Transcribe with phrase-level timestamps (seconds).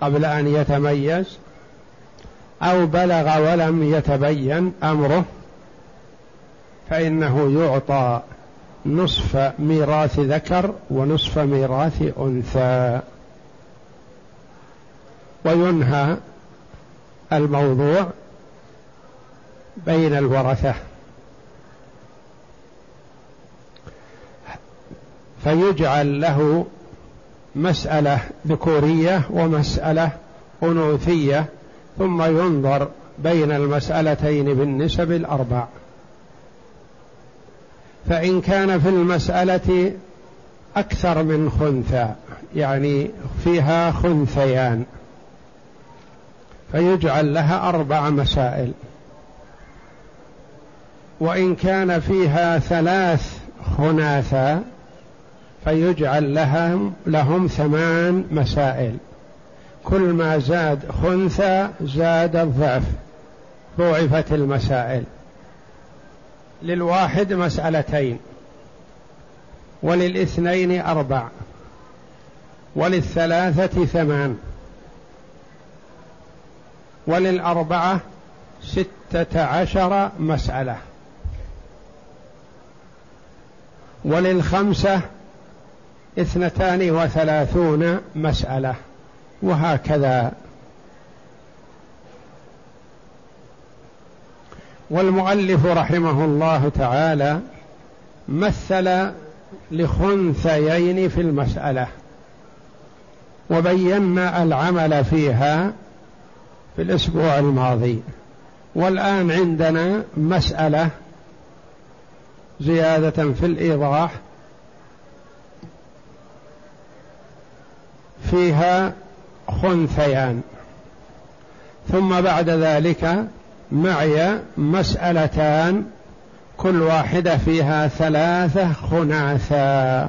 [0.00, 1.38] قبل أن يتميز
[2.62, 5.24] أو بلغ ولم يتبين أمره
[6.90, 8.22] فإنه يعطى
[8.86, 13.00] نصف ميراث ذكر ونصف ميراث أنثى.
[15.44, 16.16] وينهى
[17.32, 18.06] الموضوع
[19.86, 20.74] بين الورثة.
[25.44, 26.66] فيجعل له
[27.56, 30.10] مسألة ذكورية ومسألة
[30.62, 31.46] أنوثية
[31.98, 35.64] ثم ينظر بين المسألتين بالنسب الأربع.
[38.08, 39.92] فإن كان في المسألة
[40.76, 42.14] أكثر من خنثى
[42.54, 43.10] يعني
[43.44, 44.84] فيها خنثيان
[46.72, 48.72] فيجعل لها أربع مسائل.
[51.20, 53.38] وإن كان فيها ثلاث
[53.76, 54.64] خناثا
[55.64, 58.96] فيجعل لهم لهم ثمان مسائل.
[59.84, 62.82] كل ما زاد خنثى زاد الضعف.
[63.78, 65.04] ضعفت المسائل.
[66.62, 68.18] للواحد مسألتين.
[69.82, 71.28] وللاثنين أربع.
[72.76, 74.38] وللثلاثة ثمان.
[77.06, 78.00] وللأربعة
[78.64, 80.76] ستة عشر مسألة.
[84.04, 85.00] وللخمسة
[86.18, 88.74] اثنتان وثلاثون مسألة
[89.42, 90.32] وهكذا.
[94.90, 97.40] والمؤلف رحمه الله تعالى
[98.28, 99.10] مثل
[99.70, 101.88] لخنثيين في المسألة
[103.50, 105.72] وبينا العمل فيها
[106.76, 108.02] في الأسبوع الماضي.
[108.74, 110.88] والآن عندنا مسألة
[112.60, 114.10] زيادة في الإيضاح
[118.30, 118.92] فيها
[119.62, 120.40] خنثيان.
[121.92, 123.24] ثم بعد ذلك
[123.72, 125.84] معي مسألتان
[126.56, 130.08] كل واحدة فيها ثلاثة خناثا.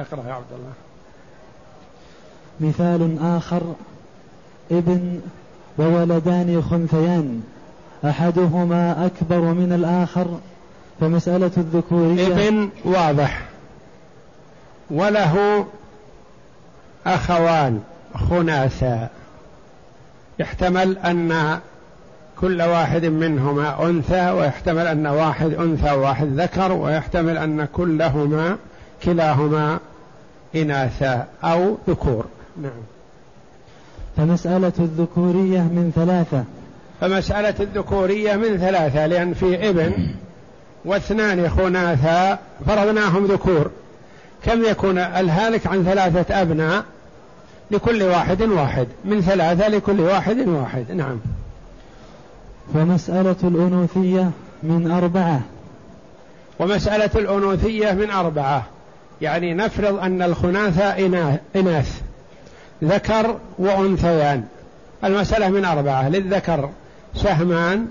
[0.00, 0.72] اقرأ يا عبد الله.
[2.60, 3.62] مثال آخر
[4.70, 5.20] ابن
[5.78, 7.42] وولدان خنثيان
[8.04, 10.38] أحدهما أكبر من الآخر
[11.00, 12.48] فمسألة الذكورية.
[12.48, 13.51] ابن واضح.
[14.90, 15.66] وله
[17.06, 17.80] أخوان
[18.14, 19.08] خناثا
[20.38, 21.58] يحتمل أن
[22.40, 28.56] كل واحد منهما أنثى ويحتمل أن واحد أنثى وواحد ذكر ويحتمل أن كلهما
[29.04, 29.78] كلاهما
[30.56, 32.24] إناثا أو ذكور.
[32.62, 32.70] نعم.
[34.16, 36.44] فمسألة الذكورية من ثلاثة.
[37.00, 39.92] فمسألة الذكورية من ثلاثة لأن في إبن
[40.84, 43.70] واثنان خناثا فرضناهم ذكور.
[44.44, 46.84] كم يكون الهالك عن ثلاثة أبناء
[47.70, 50.92] لكل واحد واحد؟ من ثلاثة لكل واحد واحد.
[50.92, 51.18] نعم.
[52.74, 54.30] ومسألة الأنوثية
[54.62, 55.40] من أربعة.
[56.58, 58.66] ومسألة الأنوثية من أربعة.
[59.20, 61.06] يعني نفرض أن الخناثة
[61.56, 62.00] إناث
[62.84, 64.44] ذكر وأنثيان.
[65.04, 66.08] المسألة من أربعة.
[66.08, 66.70] للذكر
[67.14, 67.86] سهمان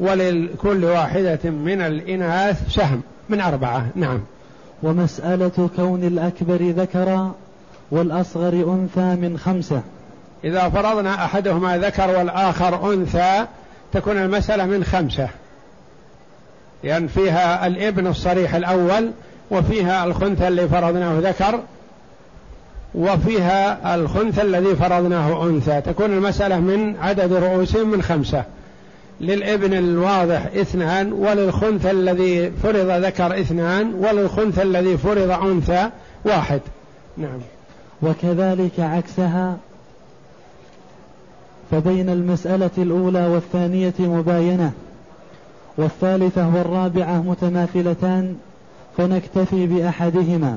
[0.00, 3.02] ولكل واحدة من الإناث سهم.
[3.28, 3.86] من أربعة.
[3.94, 4.20] نعم.
[4.82, 7.34] ومسألة كون الأكبر ذكرا
[7.90, 9.82] والأصغر أنثى من خمسة.
[10.44, 13.44] إذا فرضنا أحدهما ذكر والآخر أنثى
[13.92, 15.28] تكون المسألة من خمسة.
[16.84, 19.10] لأن فيها الابن الصريح الأول
[19.50, 21.60] وفيها الخنثى اللي فرضناه ذكر
[22.94, 25.80] وفيها الخنثى الذي فرضناه أنثى.
[25.80, 28.44] تكون المسألة من عدد رؤوس من خمسة.
[29.20, 35.90] للابن الواضح اثنان وللخنثى الذي فرض ذكر اثنان وللخنثى الذي فرض أنثى
[36.24, 36.60] واحد.
[37.16, 37.38] نعم.
[38.02, 39.56] وكذلك عكسها
[41.70, 44.72] فبين المسألة الأولى والثانية مباينة
[45.76, 48.36] والثالثة والرابعة متماثلتان
[48.96, 50.56] فنكتفي بأحدهما.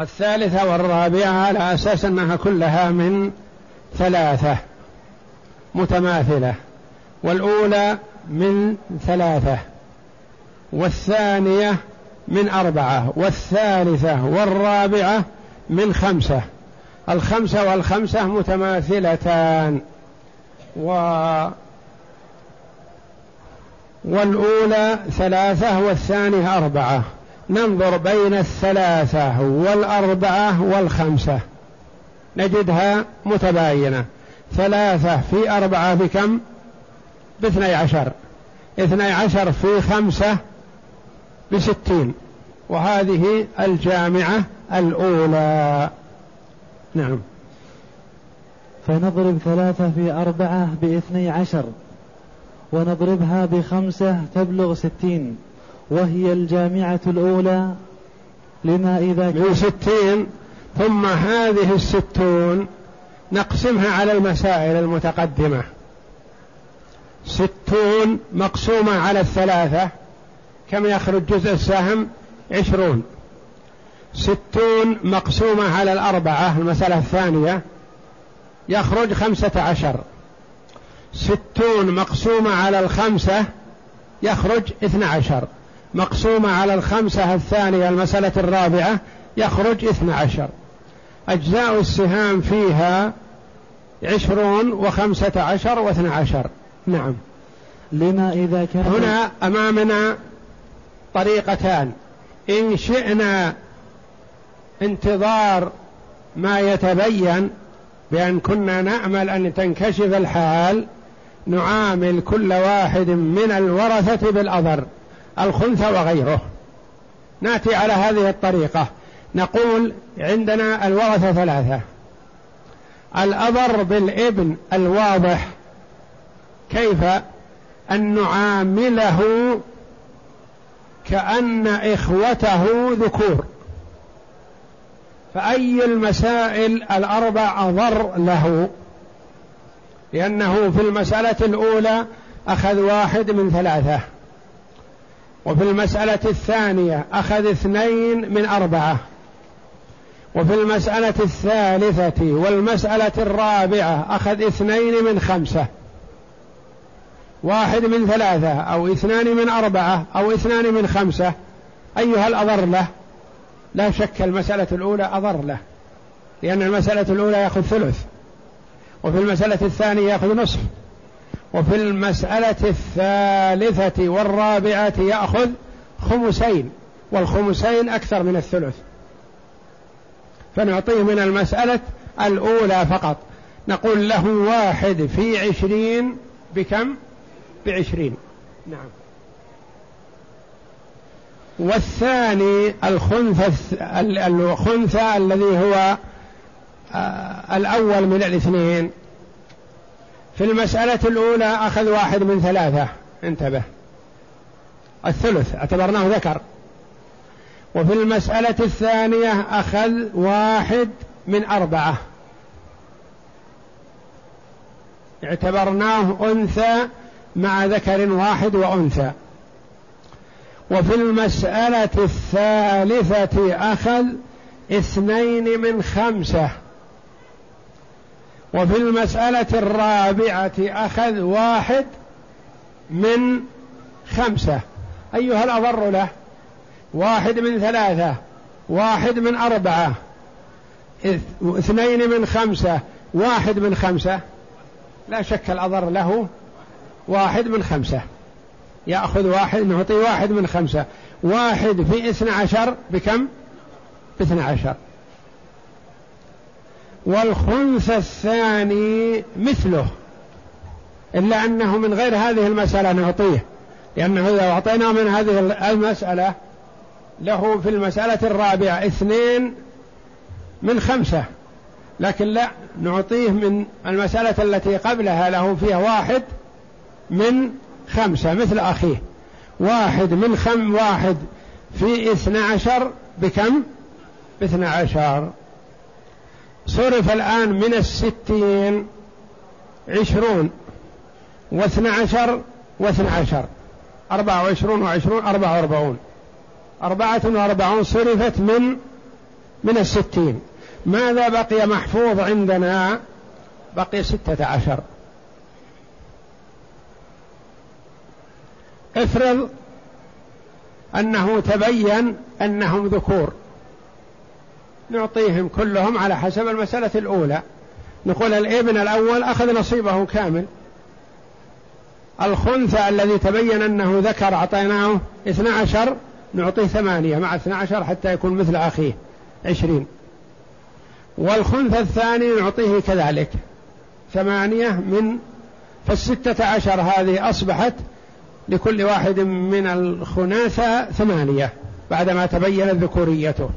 [0.00, 3.30] الثالثة والرابعة على أساس أنها كلها من
[3.98, 4.56] ثلاثة
[5.74, 6.54] متماثلة.
[7.22, 7.98] والأولى
[8.28, 8.76] من
[9.06, 9.58] ثلاثة
[10.72, 11.76] والثانية
[12.28, 15.24] من أربعة والثالثة والرابعة
[15.70, 16.40] من خمسة.
[17.08, 19.80] الخمسة والخمسة متماثلتان.
[20.76, 20.88] و
[24.04, 27.02] والأولى ثلاثة والثانية أربعة.
[27.50, 31.38] ننظر بين الثلاثة والأربعة والخمسة.
[32.36, 34.04] نجدها متباينة.
[34.56, 36.40] ثلاثة في أربعة بكم؟
[37.42, 38.12] باثني عشر.
[38.78, 40.36] اثني عشر في خمسة
[41.52, 42.14] بستين.
[42.68, 45.90] وهذه الجامعة الأولى.
[46.94, 47.18] نعم.
[48.86, 51.64] فنضرب ثلاثة في أربعة باثني عشر.
[52.72, 55.36] ونضربها بخمسة تبلغ ستين.
[55.90, 57.68] وهي الجامعة الأولى.
[58.64, 60.26] لما إذا كان من ستين
[60.78, 62.66] ثم هذه الستون
[63.32, 65.62] نقسمها على المسائل المتقدمة.
[67.26, 69.88] ستون مقسومة على الثلاثة.
[70.70, 72.08] كم يخرج جزء السهم؟
[72.52, 73.02] عشرون.
[74.14, 77.62] ستون مقسومة على الأربعة المسألة الثانية.
[78.68, 79.96] يخرج خمسة عشر.
[81.14, 83.44] ستون مقسومة على الخمسة
[84.22, 85.44] يخرج اثنى عشر.
[85.94, 89.00] مقسومة على الخمسة الثانية المسألة الرابعة
[89.36, 90.48] يخرج اثنى عشر.
[91.28, 93.12] أجزاء السهام فيها
[94.02, 96.46] عشرون وخمسة عشر واثنى عشر.
[96.86, 97.14] نعم.
[97.92, 100.16] لما إذا كان هنا أمامنا
[101.14, 101.92] طريقتان.
[102.50, 103.54] إن شئنا
[104.82, 105.72] انتظار
[106.36, 107.50] ما يتبين
[108.12, 110.86] بأن كنا نأمل أن تنكشف الحال
[111.46, 114.84] نعامل كل واحد من الورثة بالأضر
[115.38, 116.40] الخنثى وغيره.
[117.40, 118.86] نأتي على هذه الطريقة.
[119.34, 121.80] نقول عندنا الورثة ثلاثة.
[123.18, 125.48] الأضر بالابن الواضح
[126.72, 127.04] كيف
[127.90, 129.20] أن نعامله
[131.10, 133.44] كأن إخوته ذكور؟
[135.34, 138.68] فأي المسائل الأربع أضر له؟
[140.12, 142.06] لأنه في المسألة الأولى
[142.48, 144.00] أخذ واحد من ثلاثة
[145.44, 148.96] وفي المسألة الثانية أخذ اثنين من أربعة
[150.34, 155.66] وفي المسألة الثالثة والمسألة الرابعة أخذ اثنين من خمسة.
[157.42, 161.32] واحد من ثلاثة أو اثنان من أربعة أو اثنان من خمسة.
[161.98, 162.86] أيها الأضر له.
[163.74, 165.58] لا شك المسألة الأولى أضر له
[166.42, 167.98] لأن المسألة الأولى يأخذ ثلث
[169.02, 170.58] وفي المسألة الثانية يأخذ نصف
[171.54, 175.48] وفي المسألة الثالثة والرابعة يأخذ
[176.10, 176.70] خمسين
[177.12, 178.74] والخمسين أكثر من الثلث.
[180.56, 181.80] فنعطيه من المسألة
[182.20, 183.16] الأولى فقط.
[183.68, 186.16] نقول له واحد في عشرين
[186.54, 186.94] بكم؟
[187.66, 188.16] بعشرين.
[188.66, 188.88] نعم.
[191.58, 193.52] والثاني الخنثى
[194.26, 195.96] الخنثى الذي هو
[196.94, 198.90] آه، الأول من الاثنين.
[200.38, 202.88] في المسألة الأولى أخذ واحد من ثلاثة.
[203.24, 203.62] انتبه.
[205.06, 206.40] الثلث اعتبرناه ذكر.
[207.74, 210.90] وفي المسألة الثانية أخذ واحد
[211.26, 211.96] من أربعة.
[215.24, 216.88] اعتبرناه أنثى
[217.36, 219.10] مع ذكر واحد وأنثى.
[220.70, 224.04] وفي المسألة الثالثة أخذ
[224.70, 226.48] اثنين من خمسة.
[228.54, 231.86] وفي المسألة الرابعة أخذ واحد
[232.90, 233.40] من
[234.16, 234.60] خمسة.
[235.14, 236.08] أيها الأضر له.
[236.94, 238.14] واحد من ثلاثة.
[238.68, 239.92] واحد من أربعة.
[241.42, 242.80] اثنين من خمسة.
[243.14, 244.20] واحد من خمسة.
[245.08, 246.28] لا شك الأضر له.
[247.08, 248.00] واحد من خمسة.
[248.86, 250.84] يأخذ واحد نعطي واحد من خمسة.
[251.22, 253.26] واحد في اثنى عشر بكم؟
[254.18, 254.74] باثنى عشر.
[257.06, 259.86] والخنث الثاني مثله
[261.14, 263.44] إلا أنه من غير هذه المسألة نعطيه
[263.96, 265.38] لأنه إذا أعطينا من هذه
[265.70, 266.34] المسألة
[267.20, 269.54] له في المسألة الرابعة اثنين
[270.62, 271.24] من خمسة.
[272.00, 272.48] لكن لا
[272.82, 276.22] نعطيه من المسألة التي قبلها له فيها واحد
[277.12, 277.50] من
[277.88, 279.02] خمسة مثل أخيه.
[279.60, 281.16] واحد من خم واحد
[281.78, 283.62] في اثنى عشر بكم؟
[284.40, 285.30] باثنى عشر.
[286.66, 288.86] صرف الآن من الستين
[289.88, 290.50] عشرون.
[291.52, 292.40] واثنى عشر
[292.78, 293.44] واثنى عشر.
[294.12, 295.98] أربعة وعشرون وعشرون أربعة وأربعون.
[296.82, 298.76] أربعة وأربعون صرفت من
[299.64, 300.40] من الستين.
[300.86, 303.00] ماذا بقي محفوظ عندنا؟
[303.76, 304.80] بقي ستة عشر.
[308.96, 309.48] افرض
[310.94, 313.32] أنه تبين أنهم ذكور.
[314.90, 317.42] نعطيهم كلهم على حسب المسألة الأولى.
[318.06, 320.44] نقول الابن الأول أخذ نصيبه كامل.
[322.22, 325.96] الخنثى الذي تبين أنه ذكر أعطيناه اثنى عشر
[326.34, 328.92] نعطيه ثمانية مع اثنى عشر حتى يكون مثل أخيه
[329.44, 329.86] عشرين.
[331.18, 333.30] والخنثى الثاني نعطيه كذلك
[334.14, 335.18] ثمانية من
[335.86, 337.74] فالستة عشر هذه أصبحت
[338.48, 341.52] لكل واحد من الخناثة ثمانية
[341.90, 343.50] بعدما تبينت ذكوريته.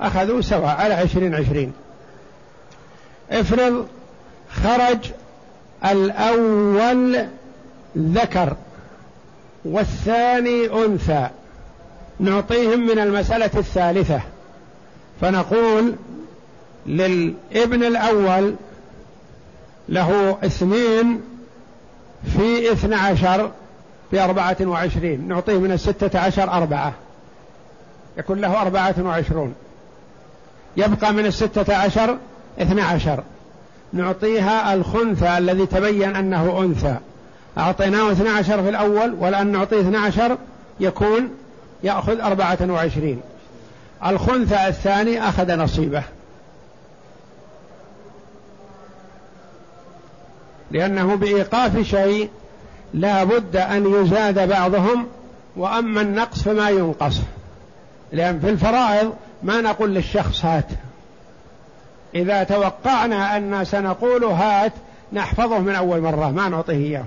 [0.00, 1.72] أخذوا سواء على عشرين عشرين.
[3.30, 3.86] افرض
[4.50, 4.98] خرج
[5.84, 7.26] الأول
[7.98, 8.56] ذكر
[9.64, 11.28] والثاني أنثى.
[12.20, 14.20] نعطيهم من المسألة الثالثة.
[15.20, 15.94] فنقول
[16.86, 18.54] للابن الأول
[19.88, 21.20] له اثنين
[22.36, 23.50] في اثنى عشر
[24.12, 25.28] بأربعة وعشرين.
[25.28, 26.92] نعطيه من الستة عشر أربعة.
[28.18, 29.54] يكون له أربعة وعشرون.
[30.76, 32.16] يبقى من الستة عشر
[32.58, 33.22] اثنى عشر.
[33.92, 36.96] نعطيها الخنثى الذي تبين أنه أنثى.
[37.58, 40.38] أعطيناه اثنى عشر في الأول والآن نعطيه اثنى عشر
[40.80, 41.30] يكون
[41.82, 43.20] يأخذ أربعة وعشرين.
[44.06, 46.02] الخنثى الثاني أخذ نصيبه.
[50.70, 52.30] لأنه بإيقاف شيء
[52.94, 55.06] لا بد أن يزاد بعضهم
[55.56, 57.20] وأما النقص فما ينقص.
[58.12, 60.66] لأن في الفرائض ما نقول للشخص هات.
[62.14, 64.72] إذا توقعنا أن سنقول هات
[65.12, 67.04] نحفظه من أول مرة ما نعطيه إياه.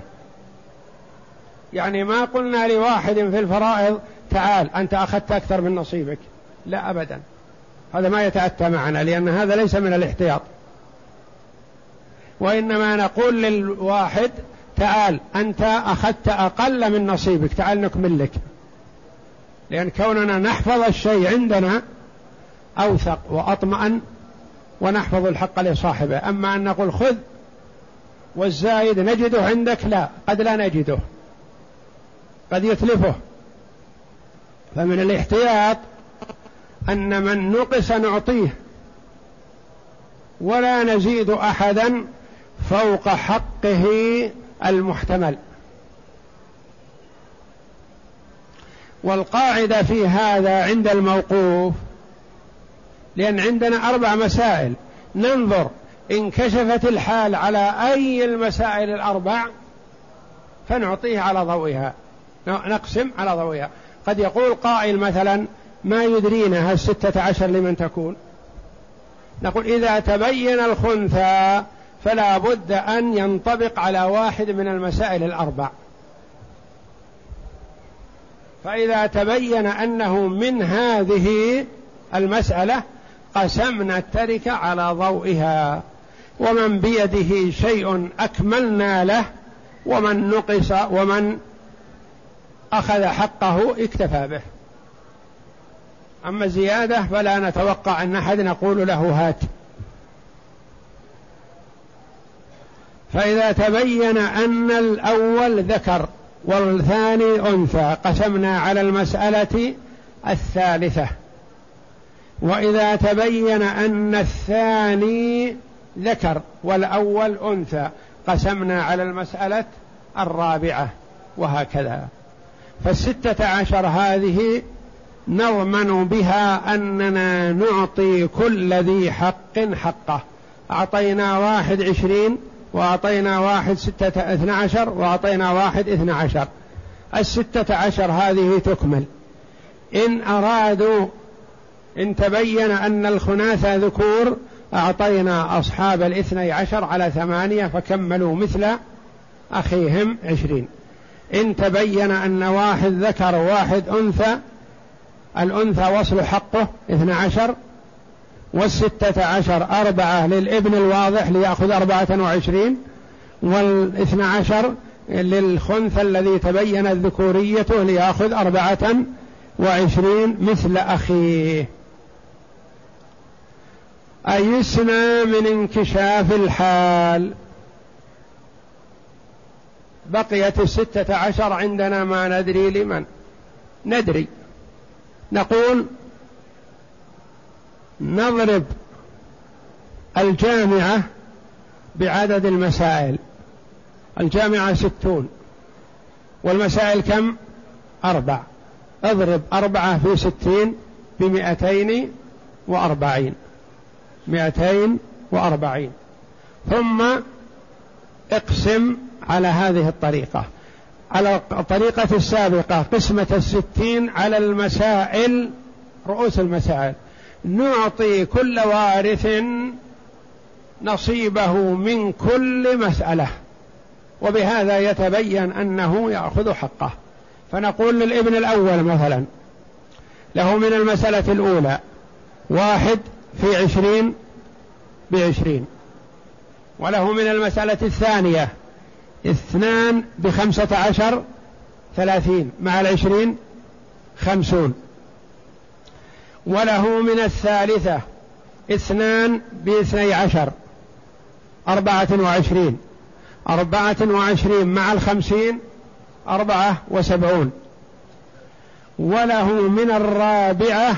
[1.72, 4.00] يعني ما قلنا لواحد في الفرائض
[4.30, 6.18] تعال أنت أخذت أكثر من نصيبك.
[6.66, 7.20] لا أبدا.
[7.94, 10.42] هذا ما يتأتى معنا لأن هذا ليس من الاحتياط.
[12.40, 14.30] وإنما نقول للواحد
[14.76, 18.30] تعال أنت أخذت أقل من نصيبك تعال نكمل لك.
[19.70, 21.82] لأن كوننا نحفظ الشيء عندنا
[22.78, 24.00] أوثق وأطمأن
[24.80, 26.28] ونحفظ الحق لصاحبه.
[26.28, 27.16] أما أن نقول خذ
[28.36, 30.98] والزايد نجده عندك لا قد لا نجده.
[32.52, 33.14] قد يتلفه.
[34.76, 35.78] فمن الاحتياط
[36.88, 38.54] أن من نقص نعطيه.
[40.40, 42.04] ولا نزيد أحدا
[42.70, 44.30] فوق حقه
[44.64, 45.36] المحتمل.
[49.04, 51.74] والقاعدة في هذا عند الموقوف
[53.16, 54.72] لأن عندنا أربع مسائل.
[55.14, 55.70] ننظر
[56.10, 59.44] إن كشفت الحال على أي المسائل الأربع
[60.68, 61.94] فنعطيه على ضوئها.
[62.46, 63.70] نقسم على ضوئها.
[64.06, 65.46] قد يقول قائل مثلا
[65.84, 68.16] ما يدرينا هل ستة عشر لمن تكون.
[69.42, 71.62] نقول إذا تبين الخنثى
[72.04, 75.70] فلا بد أن ينطبق على واحد من المسائل الأربع.
[78.64, 81.66] فإذا تبين أنه من هذه
[82.14, 82.82] المسألة
[83.34, 85.82] قسمنا التركة على ضوئها.
[86.40, 89.24] ومن بيده شيء أكملنا له
[89.86, 91.38] ومن نقص ومن
[92.72, 94.40] أخذ حقه اكتفى به.
[96.28, 99.40] أما زيادة فلا نتوقع أن أحد نقول له هات.
[103.14, 106.08] فإذا تبين أن الأول ذكر
[106.44, 109.74] والثاني أنثى قسمنا على المسألة
[110.28, 111.08] الثالثة.
[112.42, 115.56] وإذا تبين أن الثاني
[115.98, 117.88] ذكر والأول أنثى
[118.28, 119.64] قسمنا على المسألة
[120.18, 120.88] الرابعة
[121.36, 122.08] وهكذا.
[122.84, 124.62] فالستة عشر هذه
[125.28, 130.20] نضمن بها أننا نعطي كل ذي حق حقه.
[130.70, 132.38] أعطينا واحد عشرين
[132.74, 136.48] وأعطينا واحد ستة اثنى عشر وأعطينا واحد اثنى عشر.
[137.16, 139.04] الستة عشر هذه تكمل.
[139.94, 141.06] إن أرادوا
[141.98, 144.36] إن تبين أن الخناثة ذكور
[144.74, 148.66] أعطينا أصحاب الاثني عشر على ثمانية فكملوا مثل
[149.52, 150.68] أخيهم عشرين.
[151.34, 154.38] إن تبين أن واحد ذكر وواحد أنثى
[155.38, 157.54] الأنثى وصل حقه اثنى عشر
[158.54, 162.76] والستة عشر أربعة للابن الواضح ليأخذ أربعة وعشرين
[163.42, 164.74] والإثنى عشر
[165.08, 168.96] للخنث الذي تبينت ذكوريته ليأخذ أربعة
[169.58, 171.68] وعشرين مثل أخيه.
[174.28, 177.32] أيسنا من انكشاف الحال؟
[180.06, 183.04] بقيت الستة عشر عندنا ما ندري لمن؟
[183.86, 184.26] ندري.
[185.32, 185.86] نقول
[188.00, 188.64] نضرب
[190.18, 191.02] الجامعة
[191.96, 193.18] بعدد المسائل.
[194.20, 195.28] الجامعة ستون
[196.44, 197.36] والمسائل كم؟
[198.04, 198.40] أربع.
[199.04, 200.74] اضرب أربعة في ستين
[201.20, 202.12] بمئتين
[202.68, 203.34] وأربعين.
[204.26, 204.98] مئتين
[205.30, 205.90] وأربعين.
[206.70, 207.04] ثم
[208.32, 208.96] اقسم
[209.28, 210.44] على هذه الطريقة.
[211.10, 215.50] على الطريقة السابقة قسمة الستين على المسائل
[216.06, 216.94] رؤوس المسائل.
[217.44, 219.28] نعطي كل وارث
[220.82, 223.28] نصيبه من كل مسألة.
[224.22, 226.90] وبهذا يتبين أنه يأخذ حقه.
[227.52, 229.24] فنقول للابن الأول مثلا
[230.34, 231.78] له من المسألة الأولى
[232.50, 232.98] واحد
[233.40, 234.14] في عشرين
[235.10, 235.66] بعشرين.
[236.78, 238.48] وله من المسألة الثانية
[239.26, 241.22] اثنان بخمسة عشر
[241.96, 243.36] ثلاثين مع العشرين
[244.18, 244.74] خمسون.
[246.46, 248.00] وله من الثالثة
[248.70, 250.50] اثنان باثني عشر
[251.68, 252.78] أربعة وعشرين.
[253.48, 255.58] أربعة وعشرين مع الخمسين
[256.28, 257.50] أربعة وسبعون.
[258.98, 260.96] وله من الرابعة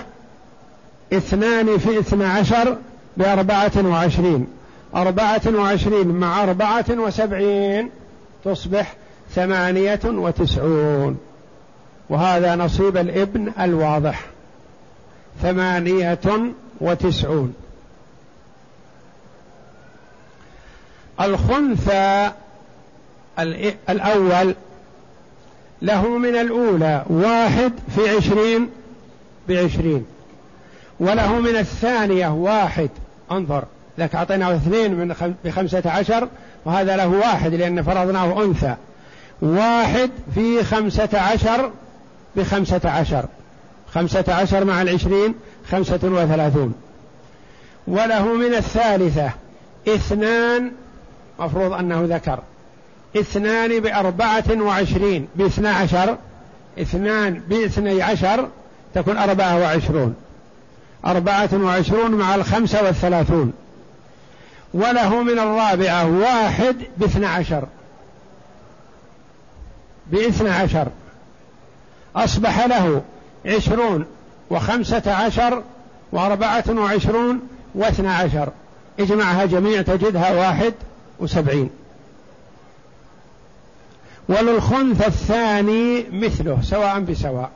[1.12, 2.76] اثنان في اثنى عشر
[3.16, 4.46] بأربعة وعشرين.
[4.94, 7.90] أربعة وعشرين مع أربعة وسبعين
[8.44, 8.94] تصبح
[9.34, 11.18] ثمانية وتسعون.
[12.08, 14.35] وهذا نصيب الابن الواضح.
[15.42, 17.54] ثمانية وتسعون.
[21.20, 22.30] الخنثى
[23.88, 24.54] الأول
[25.82, 28.70] له من الأولى واحد في عشرين
[29.48, 30.06] بعشرين
[31.00, 32.90] وله من الثانية واحد.
[33.30, 33.64] انظر
[33.98, 36.28] لك أعطيناه اثنين من بخمسة عشر
[36.64, 38.74] وهذا له واحد لأن فرضناه أنثى.
[39.42, 41.70] واحد في خمسة عشر
[42.36, 43.24] بخمسة عشر.
[43.94, 45.34] خمسة عشر مع العشرين
[45.70, 46.74] خمسة وثلاثون.
[47.86, 49.30] وله من الثالثة
[49.88, 50.72] اثنان
[51.38, 52.38] مفروض أنه ذكر
[53.16, 56.16] اثنان بأربعة وعشرين باثنى عشر
[56.80, 58.48] اثنان باثني عشر
[58.94, 60.14] تكون أربعة وعشرون.
[61.06, 63.52] أربعة وعشرون مع الخمسة والثلاثون.
[64.74, 67.64] وله من الرابعة واحد باثنى عشر.
[70.06, 70.88] باثنى عشر.
[72.16, 73.02] أصبح له
[73.46, 74.04] عشرون
[74.50, 75.62] وخمسة عشر
[76.12, 77.40] وأربعة وعشرون
[77.74, 78.48] واثنى عشر.
[79.00, 80.74] اجمعها جميع تجدها واحد
[81.20, 81.70] وسبعين.
[84.28, 87.50] وللخنث الثاني مثله سواء بسواء.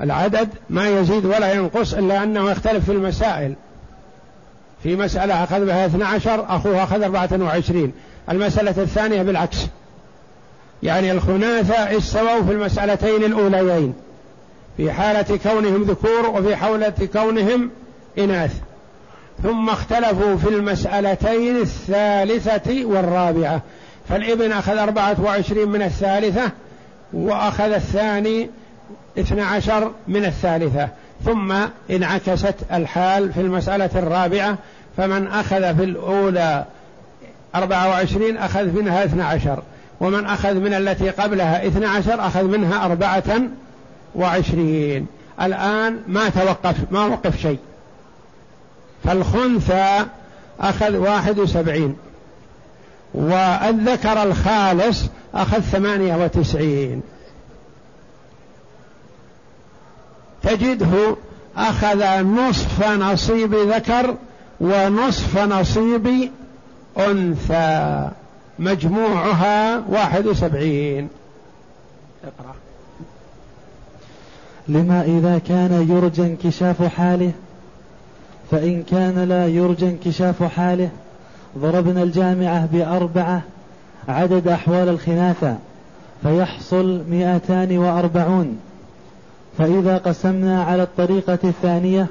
[0.00, 3.54] العدد ما يزيد ولا ينقص إلا أنه يختلف في المسائل.
[4.82, 7.92] في مسألة أخذ بها 12 أخوه أخذ 24
[8.30, 9.66] المسألة الثانية بالعكس.
[10.82, 13.94] يعني الخناثة استووا في المسألتين الأوليين
[14.76, 17.70] في حالة كونهم ذكور وفي حالة كونهم
[18.18, 18.52] إناث.
[19.42, 23.62] ثم اختلفوا في المسألتين الثالثة والرابعة.
[24.08, 26.50] فالإبن أخذ أربعة وعشرين من الثالثة
[27.12, 28.50] وأخذ الثاني
[29.18, 30.88] اثنى عشر من الثالثة.
[31.24, 31.54] ثم
[31.90, 34.58] انعكست الحال في المسألة الرابعة
[34.96, 36.64] فمن أخذ في الأولى
[37.54, 39.62] أربعة وعشرين أخذ منها اثنى عشر.
[40.00, 43.40] ومن أخذ من التي قبلها اثنى عشر أخذ منها أربعة
[44.14, 45.06] وعشرين.
[45.42, 47.58] الآن ما توقف ما وقف شيء.
[49.04, 50.06] فالخنثى
[50.60, 51.96] أخذ واحد وسبعين.
[53.14, 57.02] والذكر الخالص أخذ ثمانية وتسعين.
[60.42, 61.16] تجده
[61.56, 64.14] أخذ نصف نصيب ذكر
[64.60, 66.30] ونصف نصيب
[66.98, 68.08] أنثى.
[68.58, 71.08] مجموعها واحد وسبعين.
[72.24, 72.54] اقرأ.
[74.68, 77.32] لما إذا كان يرجى انكشاف حاله
[78.50, 80.88] فإن كان لا يرجى انكشاف حاله
[81.58, 83.42] ضربنا الجامعة بأربعة
[84.08, 85.56] عدد أحوال الخناثة
[86.22, 88.58] فيحصل مئتان وأربعون.
[89.58, 92.06] فإذا قسمنا على الطريقة الثانية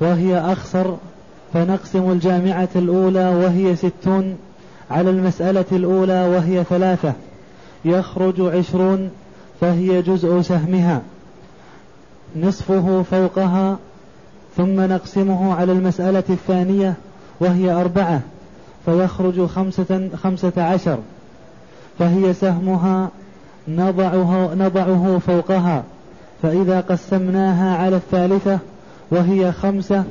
[0.00, 0.96] وهي أخسر
[1.54, 4.36] فنقسم الجامعة الأولى وهي ستون.
[4.92, 7.12] على المسألة الأولى وهي ثلاثة.
[7.84, 9.10] يخرج عشرون
[9.60, 11.02] فهي جزء سهمها.
[12.36, 13.78] نصفه فوقها
[14.56, 16.94] ثم نقسمه على المسألة الثانية
[17.40, 18.20] وهي أربعة.
[18.84, 20.98] فيخرج خمسة, خمسة عشر.
[21.98, 23.08] فهي سهمها
[23.68, 25.82] نضعه, نضعه فوقها.
[26.42, 28.58] فإذا قسمناها على الثالثة
[29.10, 30.04] وهي خمسة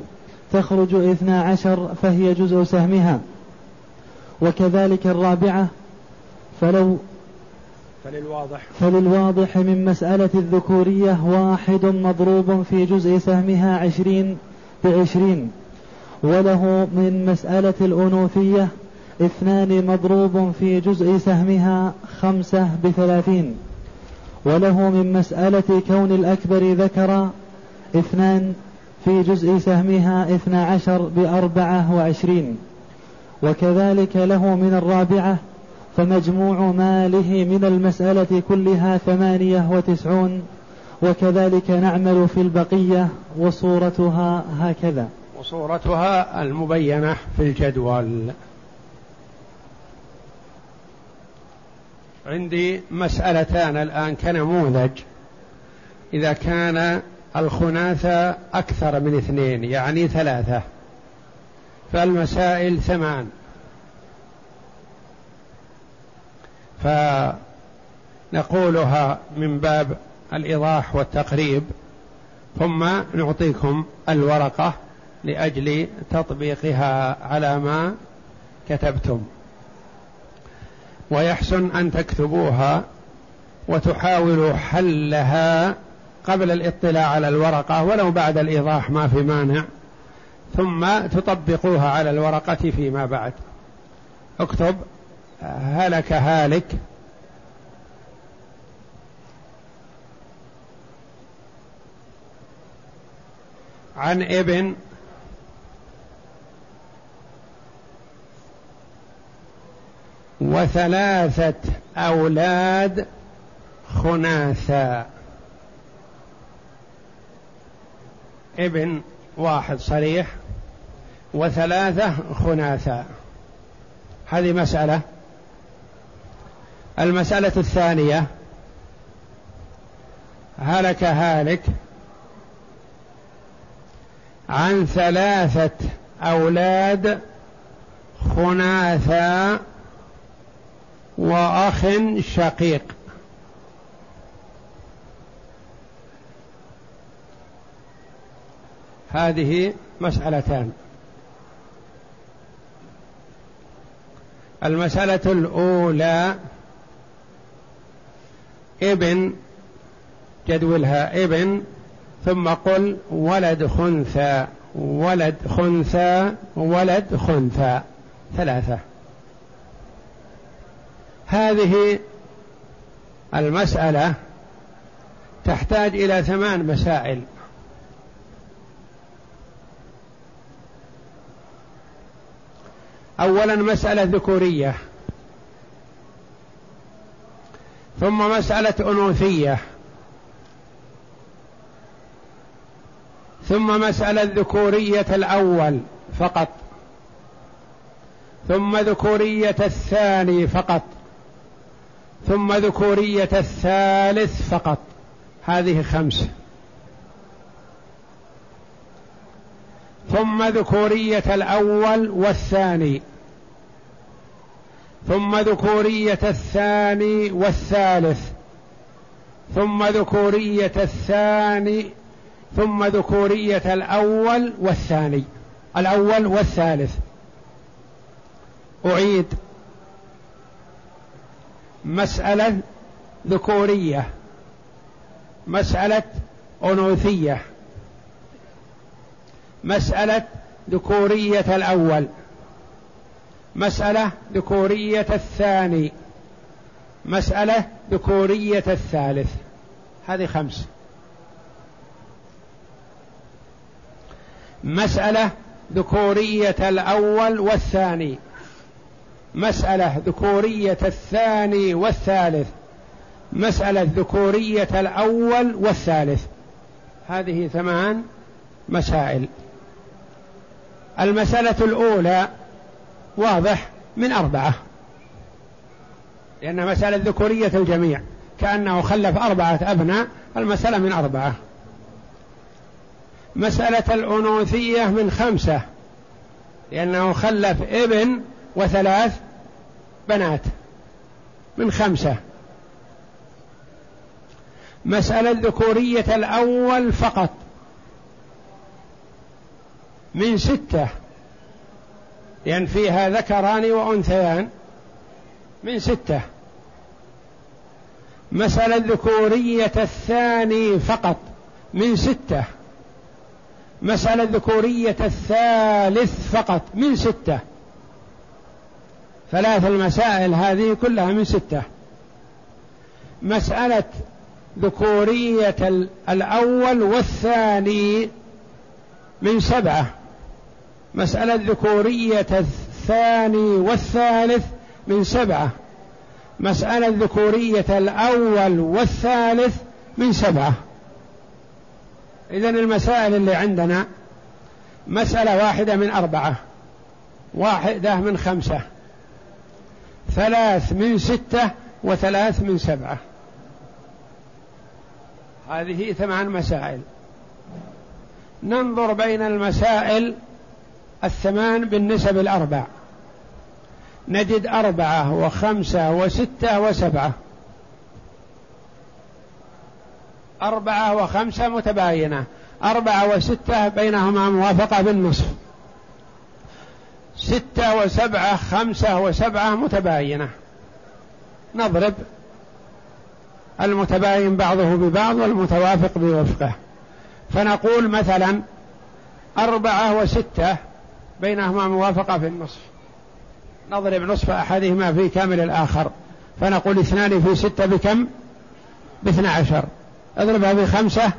[0.52, 3.20] تخرج اثنا عشر فهي جزء سهمها.
[4.42, 5.68] وكذلك الرابعة
[6.60, 6.96] فلو
[8.04, 8.60] فللواضح.
[8.80, 14.36] فللواضح من مسألة الذكورية واحد مضروب في جزء سهمها عشرين
[14.84, 15.50] بعشرين
[16.22, 18.68] وله من مسألة الأنوثية
[19.20, 23.54] اثنان مضروب في جزء سهمها خمسة بثلاثين
[24.44, 27.28] وله من مسألة كون الأكبر ذكر
[27.94, 28.54] اثنان
[29.04, 32.56] في جزء سهمها اثنا عشر بأربعة وعشرين.
[33.42, 35.38] وكذلك له من الرابعة
[35.96, 40.42] فمجموع ماله من المسألة كلها ثمانية وتسعون
[41.02, 45.08] وكذلك نعمل في البقية وصورتها هكذا.
[45.38, 48.30] وصورتها المبينة في الجدول.
[52.26, 54.90] عندي مسألتان الآن كنموذج.
[56.14, 57.00] إذا كان
[57.36, 60.62] الخناثة أكثر من اثنين يعني ثلاثة.
[61.92, 63.30] فالمسائل ثمان.
[68.32, 69.96] فنقولها من باب
[70.32, 71.62] الإيضاح والتقريب
[72.58, 74.72] ثم نعطيكم الورقة
[75.24, 77.94] لأجل تطبيقها على ما
[78.68, 79.22] كتبتم.
[81.10, 82.84] ويحسن أن تكتبوها
[83.68, 85.74] وتحاولوا حلها
[86.26, 89.64] قبل الاطلاع على الورقة ولو بعد الإيضاح ما في مانع.
[90.56, 93.32] ثم تطبقوها على الورقة فيما بعد.
[94.40, 94.76] اكتب
[95.42, 96.64] هلك هالك.
[103.96, 104.74] عن ابن
[110.40, 111.54] وثلاثة
[111.96, 113.06] أولاد
[113.94, 115.06] خناثا.
[118.58, 119.02] ابن
[119.36, 120.26] واحد صريح.
[121.34, 123.04] وثلاثة خناثا.
[124.26, 125.00] هذه مسألة.
[126.98, 128.26] المسألة الثانية.
[130.58, 131.62] هلك هالك
[134.48, 135.70] عن ثلاثة
[136.22, 137.20] أولاد
[138.36, 139.60] خناثا
[141.18, 141.86] وأخ
[142.20, 142.82] شقيق.
[149.12, 150.72] هذه مسألتان.
[154.64, 156.34] المسألة الأولى
[158.82, 159.32] ابن
[160.48, 161.62] جدولها ابن
[162.24, 167.80] ثم قل ولد خنثى ولد خنثى ولد خنثى
[168.36, 168.78] ثلاثة.
[171.26, 171.98] هذه
[173.34, 174.14] المسألة
[175.44, 177.20] تحتاج إلى ثمان مسائل.
[183.20, 184.74] أولا مسألة ذكورية
[188.00, 189.58] ثم مسألة أنوثية
[193.48, 195.80] ثم مسألة ذكورية الأول
[196.18, 196.48] فقط
[198.48, 200.82] ثم ذكورية الثاني فقط
[202.28, 204.78] ثم ذكورية الثالث فقط.
[205.44, 206.28] هذه خمس
[210.12, 213.02] ثم ذكورية الأول والثاني.
[215.08, 218.30] ثم ذكورية الثاني والثالث.
[219.54, 221.90] ثم ذكورية الثاني
[222.56, 225.24] ثم ذكورية الأول والثاني.
[225.76, 226.96] الأول والثالث.
[228.86, 229.26] أعيد.
[231.84, 232.60] مسألة
[233.28, 234.08] ذكورية.
[235.46, 236.02] مسألة
[236.64, 237.42] أنوثية.
[239.64, 240.24] مسألة
[240.70, 242.06] ذكورية الأول.
[243.56, 245.92] مسألة ذكورية الثاني.
[247.04, 249.30] مسألة ذكورية الثالث.
[250.06, 250.66] هذه خمس.
[254.64, 255.30] مسألة
[255.74, 258.18] ذكورية الأول والثاني.
[259.34, 262.48] مسألة ذكورية الثاني والثالث.
[263.32, 266.24] مسألة ذكورية الأول والثالث.
[267.08, 268.02] هذه ثمان
[268.68, 269.28] مسائل.
[271.00, 272.28] المسألة الأولى
[273.16, 274.54] واضح من أربعة.
[276.42, 278.00] لأن مسألة ذكورية الجميع.
[278.40, 281.34] كأنه خلف أربعة أبناء المسألة من أربعة.
[283.36, 285.60] مسألة الأنوثية من خمسة.
[286.72, 288.20] لأنه خلف ابن
[288.56, 289.20] وثلاث
[290.08, 290.40] بنات.
[291.56, 292.16] من خمسة.
[294.84, 297.30] مسألة ذكورية الأول فقط.
[300.14, 300.88] من ستة.
[302.46, 304.48] لأن فيها ذكران وأنثيان.
[305.64, 306.20] من ستة.
[308.32, 311.16] مسألة ذكورية الثاني فقط.
[311.74, 312.44] من ستة.
[313.82, 316.62] مسألة ذكورية الثالث فقط.
[316.74, 317.38] من ستة.
[319.32, 321.62] ثلاث المسائل هذه كلها من ستة.
[323.22, 323.84] مسألة
[324.58, 325.56] ذكورية
[326.08, 328.08] الأول والثاني
[329.22, 330.01] من سبعة.
[330.94, 334.44] مسألة ذكورية الثاني والثالث
[334.86, 335.50] من سبعة.
[336.40, 339.56] مسألة ذكورية الأول والثالث
[339.98, 340.52] من سبعة.
[342.30, 343.86] إذا المسائل اللي عندنا
[344.86, 346.36] مسألة واحدة من أربعة
[347.34, 348.60] واحدة من خمسة
[350.14, 351.50] ثلاث من ستة
[351.84, 352.98] وثلاث من سبعة.
[355.50, 356.80] هذه ثمان مسائل.
[358.42, 360.14] ننظر بين المسائل
[361.04, 362.64] الثمان بالنسب الأربع.
[364.08, 367.12] نجد أربعة وخمسة وستة وسبعة.
[370.42, 372.24] أربعة وخمسة متباينة.
[372.64, 375.26] أربعة وستة بينهما موافقة بالنصف.
[377.16, 380.28] ستة وسبعة خمسة وسبعة متباينة.
[381.54, 381.94] نضرب.
[383.60, 386.52] المتباين بعضه ببعض والمتوافق بوفقه.
[387.30, 388.40] فنقول مثلا
[389.38, 390.56] أربعة وستة
[391.22, 392.58] بينهما موافقة في النصف.
[393.70, 395.90] نضرب نصف أحدهما في كامل الآخر
[396.40, 398.06] فنقول اثنان في ستة بكم؟
[399.02, 399.64] باثنى عشر.
[400.16, 401.12] اضربها في خمسة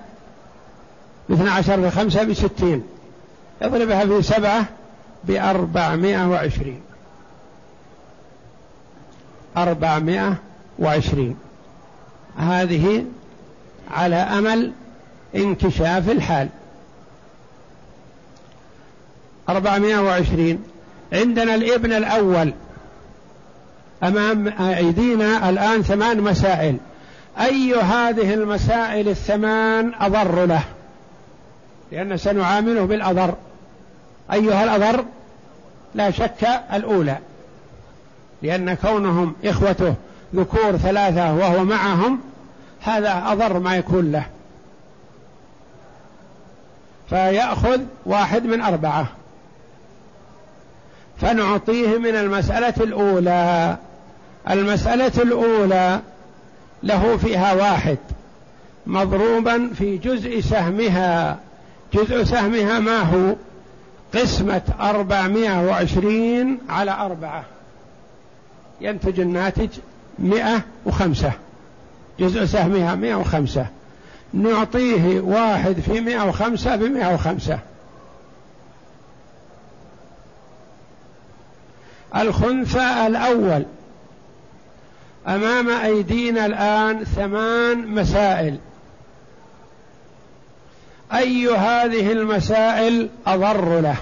[1.29, 2.83] باثنى عشر في خمسة بستين.
[3.61, 4.65] اضربها في سبعة
[5.23, 6.81] بأربعمائة وعشرين.
[9.57, 10.35] أربعمائة
[10.79, 11.37] وعشرين.
[12.37, 13.05] هذه
[13.91, 14.71] على أمل
[15.35, 16.49] انكشاف الحال.
[19.49, 20.63] أربعمائة وعشرين.
[21.13, 22.53] عندنا الابن الأول.
[24.03, 26.77] أمام أيدينا الآن ثمان مسائل.
[27.39, 30.63] أي هذه المسائل الثمان أضر له؟
[31.91, 33.33] لأن سنعامله بالأضر.
[34.33, 35.05] أيها الأضر؟
[35.95, 37.17] لا شك الأولى.
[38.41, 39.93] لأن كونهم إخوته
[40.35, 42.19] ذكور ثلاثة وهو معهم
[42.81, 44.25] هذا أضر ما يكون له.
[47.09, 49.07] فيأخذ واحد من أربعة.
[51.23, 53.77] فنعطيه من المسألة الأولى.
[54.49, 55.99] المسألة الأولى
[56.83, 57.97] له فيها واحد
[58.87, 61.37] مضروبا في جزء سهمها.
[61.93, 63.35] جزء سهمها ما هو؟
[64.15, 67.43] قسمة أربعمائة وعشرين على أربعة.
[68.81, 69.69] ينتج الناتج
[70.19, 71.31] مئة وخمسة.
[72.19, 73.65] جزء سهمها مئة وخمسة.
[74.33, 77.59] نعطيه واحد في مئة وخمسة بمئة وخمسة.
[82.15, 83.65] الخنثى الأول.
[85.27, 88.57] أمام أيدينا الآن ثمان مسائل.
[91.13, 93.95] أي هذه المسائل أضر له؟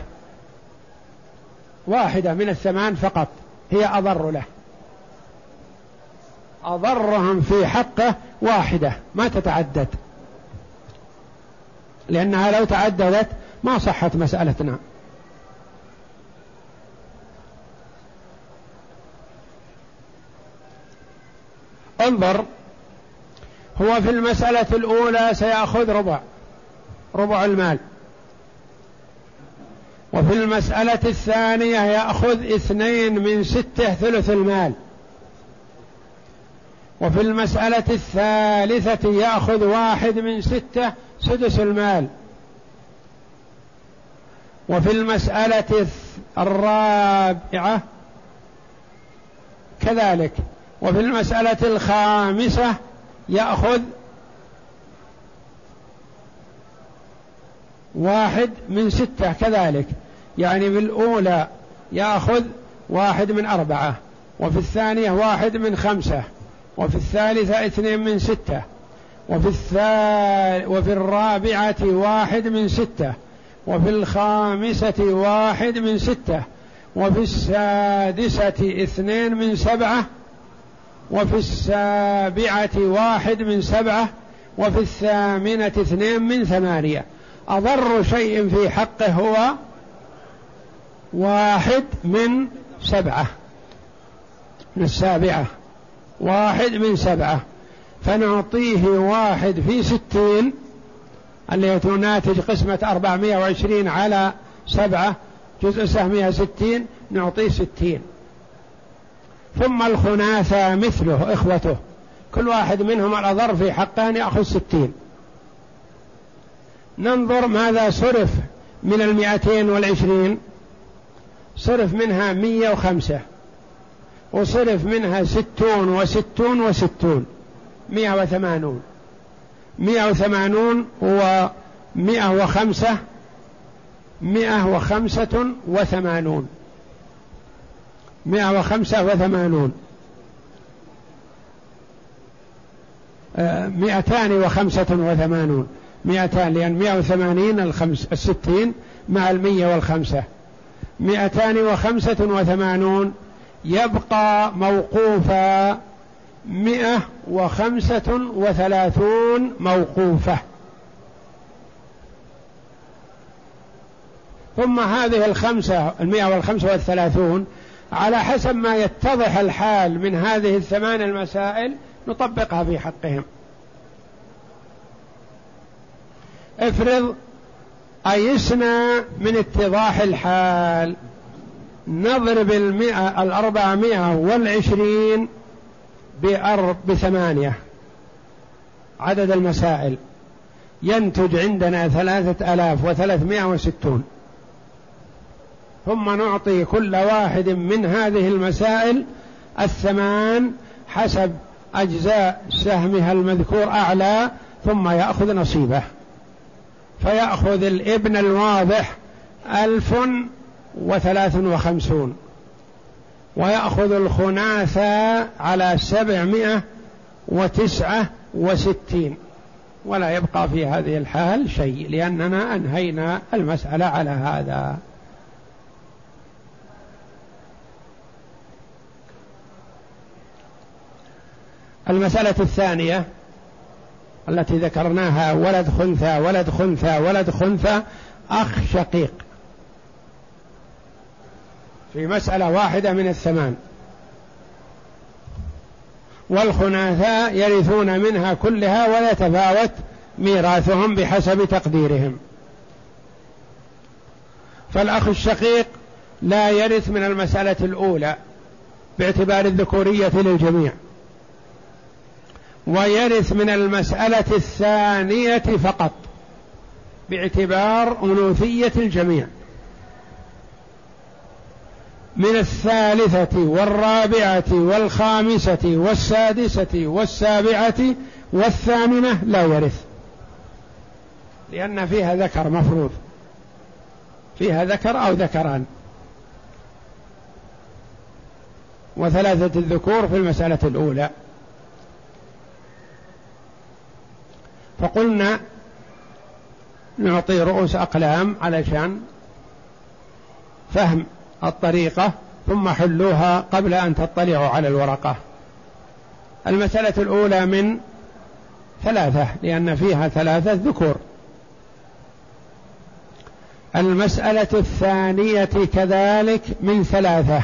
[1.88, 3.28] واحدة من الثمان فقط
[3.72, 4.44] هي أضر له.
[6.64, 9.88] أضرهم في حقه واحدة ما تتعدد.
[12.10, 13.28] لأنها لو تعددت
[13.64, 14.78] ما صحت مسألتنا.
[22.08, 22.46] انظر
[23.82, 26.20] هو في المسألة الأولى سيأخذ ربع
[27.16, 27.78] ربع المال.
[30.14, 34.74] وفي المسألة الثانية يأخذ اثنين من ستة ثلث المال.
[37.02, 42.08] وفي المسألة الثالثة يأخذ واحد من ستة سدس المال.
[44.70, 45.88] وفي المسألة
[46.38, 47.82] الرابعة
[49.82, 50.32] كذلك.
[50.82, 52.76] وفي المسألة الخامسة
[53.30, 53.82] يأخذ
[57.96, 59.88] واحد من ستة كذلك.
[60.38, 61.48] يعني بالأولى
[61.92, 62.44] يأخذ
[62.90, 63.96] واحد من أربعة
[64.40, 66.24] وفي الثانية واحد من خمسة
[66.78, 68.62] وفي الثالثة اثنين من ستة
[69.30, 73.14] وفي الثال وفي الرابعة واحد من ستة
[73.68, 76.44] وفي الخامسة واحد من ستة
[76.96, 80.06] وفي السادسة اثنين من سبعة
[81.12, 84.10] وفي السابعة واحد من سبعة
[84.58, 87.06] وفي الثامنة اثنين من ثمانية.
[87.48, 89.54] أضر شيء في حقه هو
[91.14, 92.48] واحد من
[92.84, 93.26] سبعة.
[94.76, 95.46] من السابعة.
[96.20, 97.42] واحد من سبعة.
[98.06, 100.54] فنعطيه واحد في ستين
[101.52, 104.34] اللي تناتج قسمة أربعمائة وعشرين على
[104.68, 105.16] سبعة
[105.64, 108.02] جزء سهمها ستين نعطيه ستين.
[109.60, 111.76] ثم الخناثة مثله إخوته.
[112.36, 114.94] كل واحد منهم الأضر في حقه أن يأخذ ستين.
[116.98, 118.30] ننظر ماذا صرف
[118.84, 120.38] من المئتين والعشرين.
[121.58, 123.20] صرف منها مية وخمسة.
[124.34, 127.26] وصرف منها ستون وستون وستون.
[127.90, 128.82] مئة وثمانون.
[129.80, 132.98] مئة وثمانون ومئة وخمسة.
[134.22, 136.48] مئة وخمسة وثمانون.
[138.26, 139.72] مئة وخمسة وثمانون.
[143.38, 145.68] آه، مئتان وخمسة وثمانون.
[146.06, 148.74] مئتان لأن مئة وثمانين الخمس الستين
[149.10, 150.24] مع المية والخمسة.
[151.00, 153.14] مئتان وخمسة وثمانون.
[153.66, 155.78] يبقى موقوفا
[156.50, 157.00] مئة
[157.32, 160.38] وخمسة وثلاثون موقوفة.
[164.58, 167.46] ثم هذه الخمسة المئة والخمسة والثلاثون
[167.92, 171.76] على حسب ما يتضح الحال من هذه الثمان المسائل
[172.08, 173.24] نطبقها في حقهم.
[176.60, 177.16] افرض
[178.08, 180.96] أيسنا من اتضاح الحال
[181.88, 185.28] نضرب المئة الأربعمائة والعشرين
[186.22, 187.54] بأرب بثمانية
[189.00, 189.98] عدد المسائل.
[190.84, 194.04] ينتج عندنا ثلاثة آلاف وثلاثمائة وستون.
[195.86, 199.06] ثم نعطي كل واحد من هذه المسائل
[199.60, 200.52] الثمان
[200.88, 201.32] حسب
[201.76, 204.32] أجزاء سهمها المذكور أعلى
[204.66, 205.84] ثم يأخذ نصيبه.
[207.02, 208.96] فيأخذ الابن الواضح
[209.64, 209.96] ألف
[210.82, 212.16] وثلاث وخمسون.
[213.36, 216.62] ويأخذ الخناثة على سبعمائة
[217.28, 219.16] وتسعة وستين.
[219.86, 224.78] ولا يبقى في هذه الحال شيء لأننا أنهينا المسألة على هذا.
[231.92, 233.06] المسألة الثانية
[234.30, 237.82] التي ذكرناها ولد خنثى ولد خنثى ولد خنثى
[238.30, 239.14] أخ شقيق.
[241.94, 243.56] في مسألة واحدة من الثمان.
[246.30, 249.72] والخناثاء يرثون منها كلها ويتفاوت
[250.18, 252.18] ميراثهم بحسب تقديرهم.
[254.74, 255.68] فالأخ الشقيق
[256.22, 258.16] لا يرث من المسألة الأولى
[259.00, 260.72] باعتبار الذكورية للجميع.
[262.68, 265.92] ويرث من المسألة الثانية فقط
[267.10, 269.28] باعتبار أنوثية الجميع.
[272.18, 277.96] من الثالثة والرابعة والخامسة والسادسة والسابعة
[278.34, 279.82] والثامنة لا يرث
[281.52, 282.92] لأن فيها ذكر مفروض
[284.40, 285.66] فيها ذكر أو ذكران.
[288.98, 291.10] وثلاثة الذكور في المسألة الأولى.
[294.82, 295.40] فقلنا
[296.98, 299.02] نعطي رؤوس أقلام علشان
[300.74, 301.06] فهم
[301.44, 302.12] الطريقة
[302.48, 305.16] ثم حلوها قبل أن تطلعوا على الورقة.
[306.48, 307.78] المسألة الأولى من
[308.84, 310.96] ثلاثة لأن فيها ثلاثة ذكور.
[313.76, 317.42] المسألة الثانية كذلك من ثلاثة.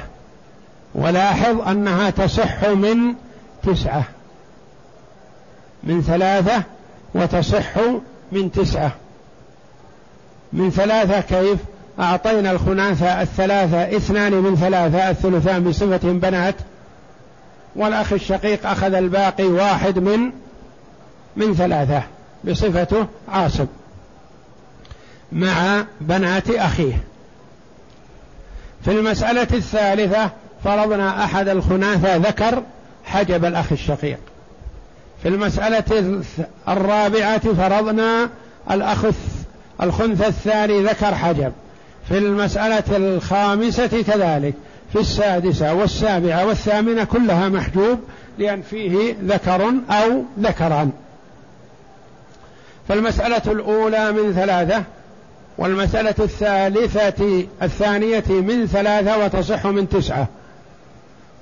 [0.95, 3.13] ولاحظ أنها تصح من
[3.63, 4.03] تسعة.
[5.83, 6.63] من ثلاثة
[7.17, 7.77] وتصح
[8.31, 8.91] من تسعة.
[10.53, 11.59] من ثلاثة كيف؟
[11.99, 16.55] أعطينا الخناثة الثلاثة اثنان من ثلاثة الثلثان بصفة بنات.
[17.75, 20.31] والأخ الشقيق أخذ الباقي واحد من
[21.35, 22.03] من ثلاثة
[22.43, 23.67] بصفته عاصب
[25.31, 27.03] مع بنات أخيه.
[28.85, 30.29] في المسألة الثالثة
[30.63, 32.63] فرضنا أحد الخناثة ذكر
[33.05, 34.19] حجب الأخ الشقيق.
[35.23, 36.21] في المسألة
[36.67, 38.29] الرابعة فرضنا
[38.71, 39.05] الأخ
[39.81, 41.51] الخنث الثاني ذكر حجب
[42.07, 44.53] في المسألة الخامسة كذلك
[44.93, 47.99] في السادسة والسابعة والثامنة كلها محجوب
[48.37, 50.91] لأن فيه ذكر أو ذكران.
[52.87, 54.83] فالمسألة الأولى من ثلاثة
[55.57, 60.27] والمسألة الثالثة الثانية من ثلاثة وتصح من تسعة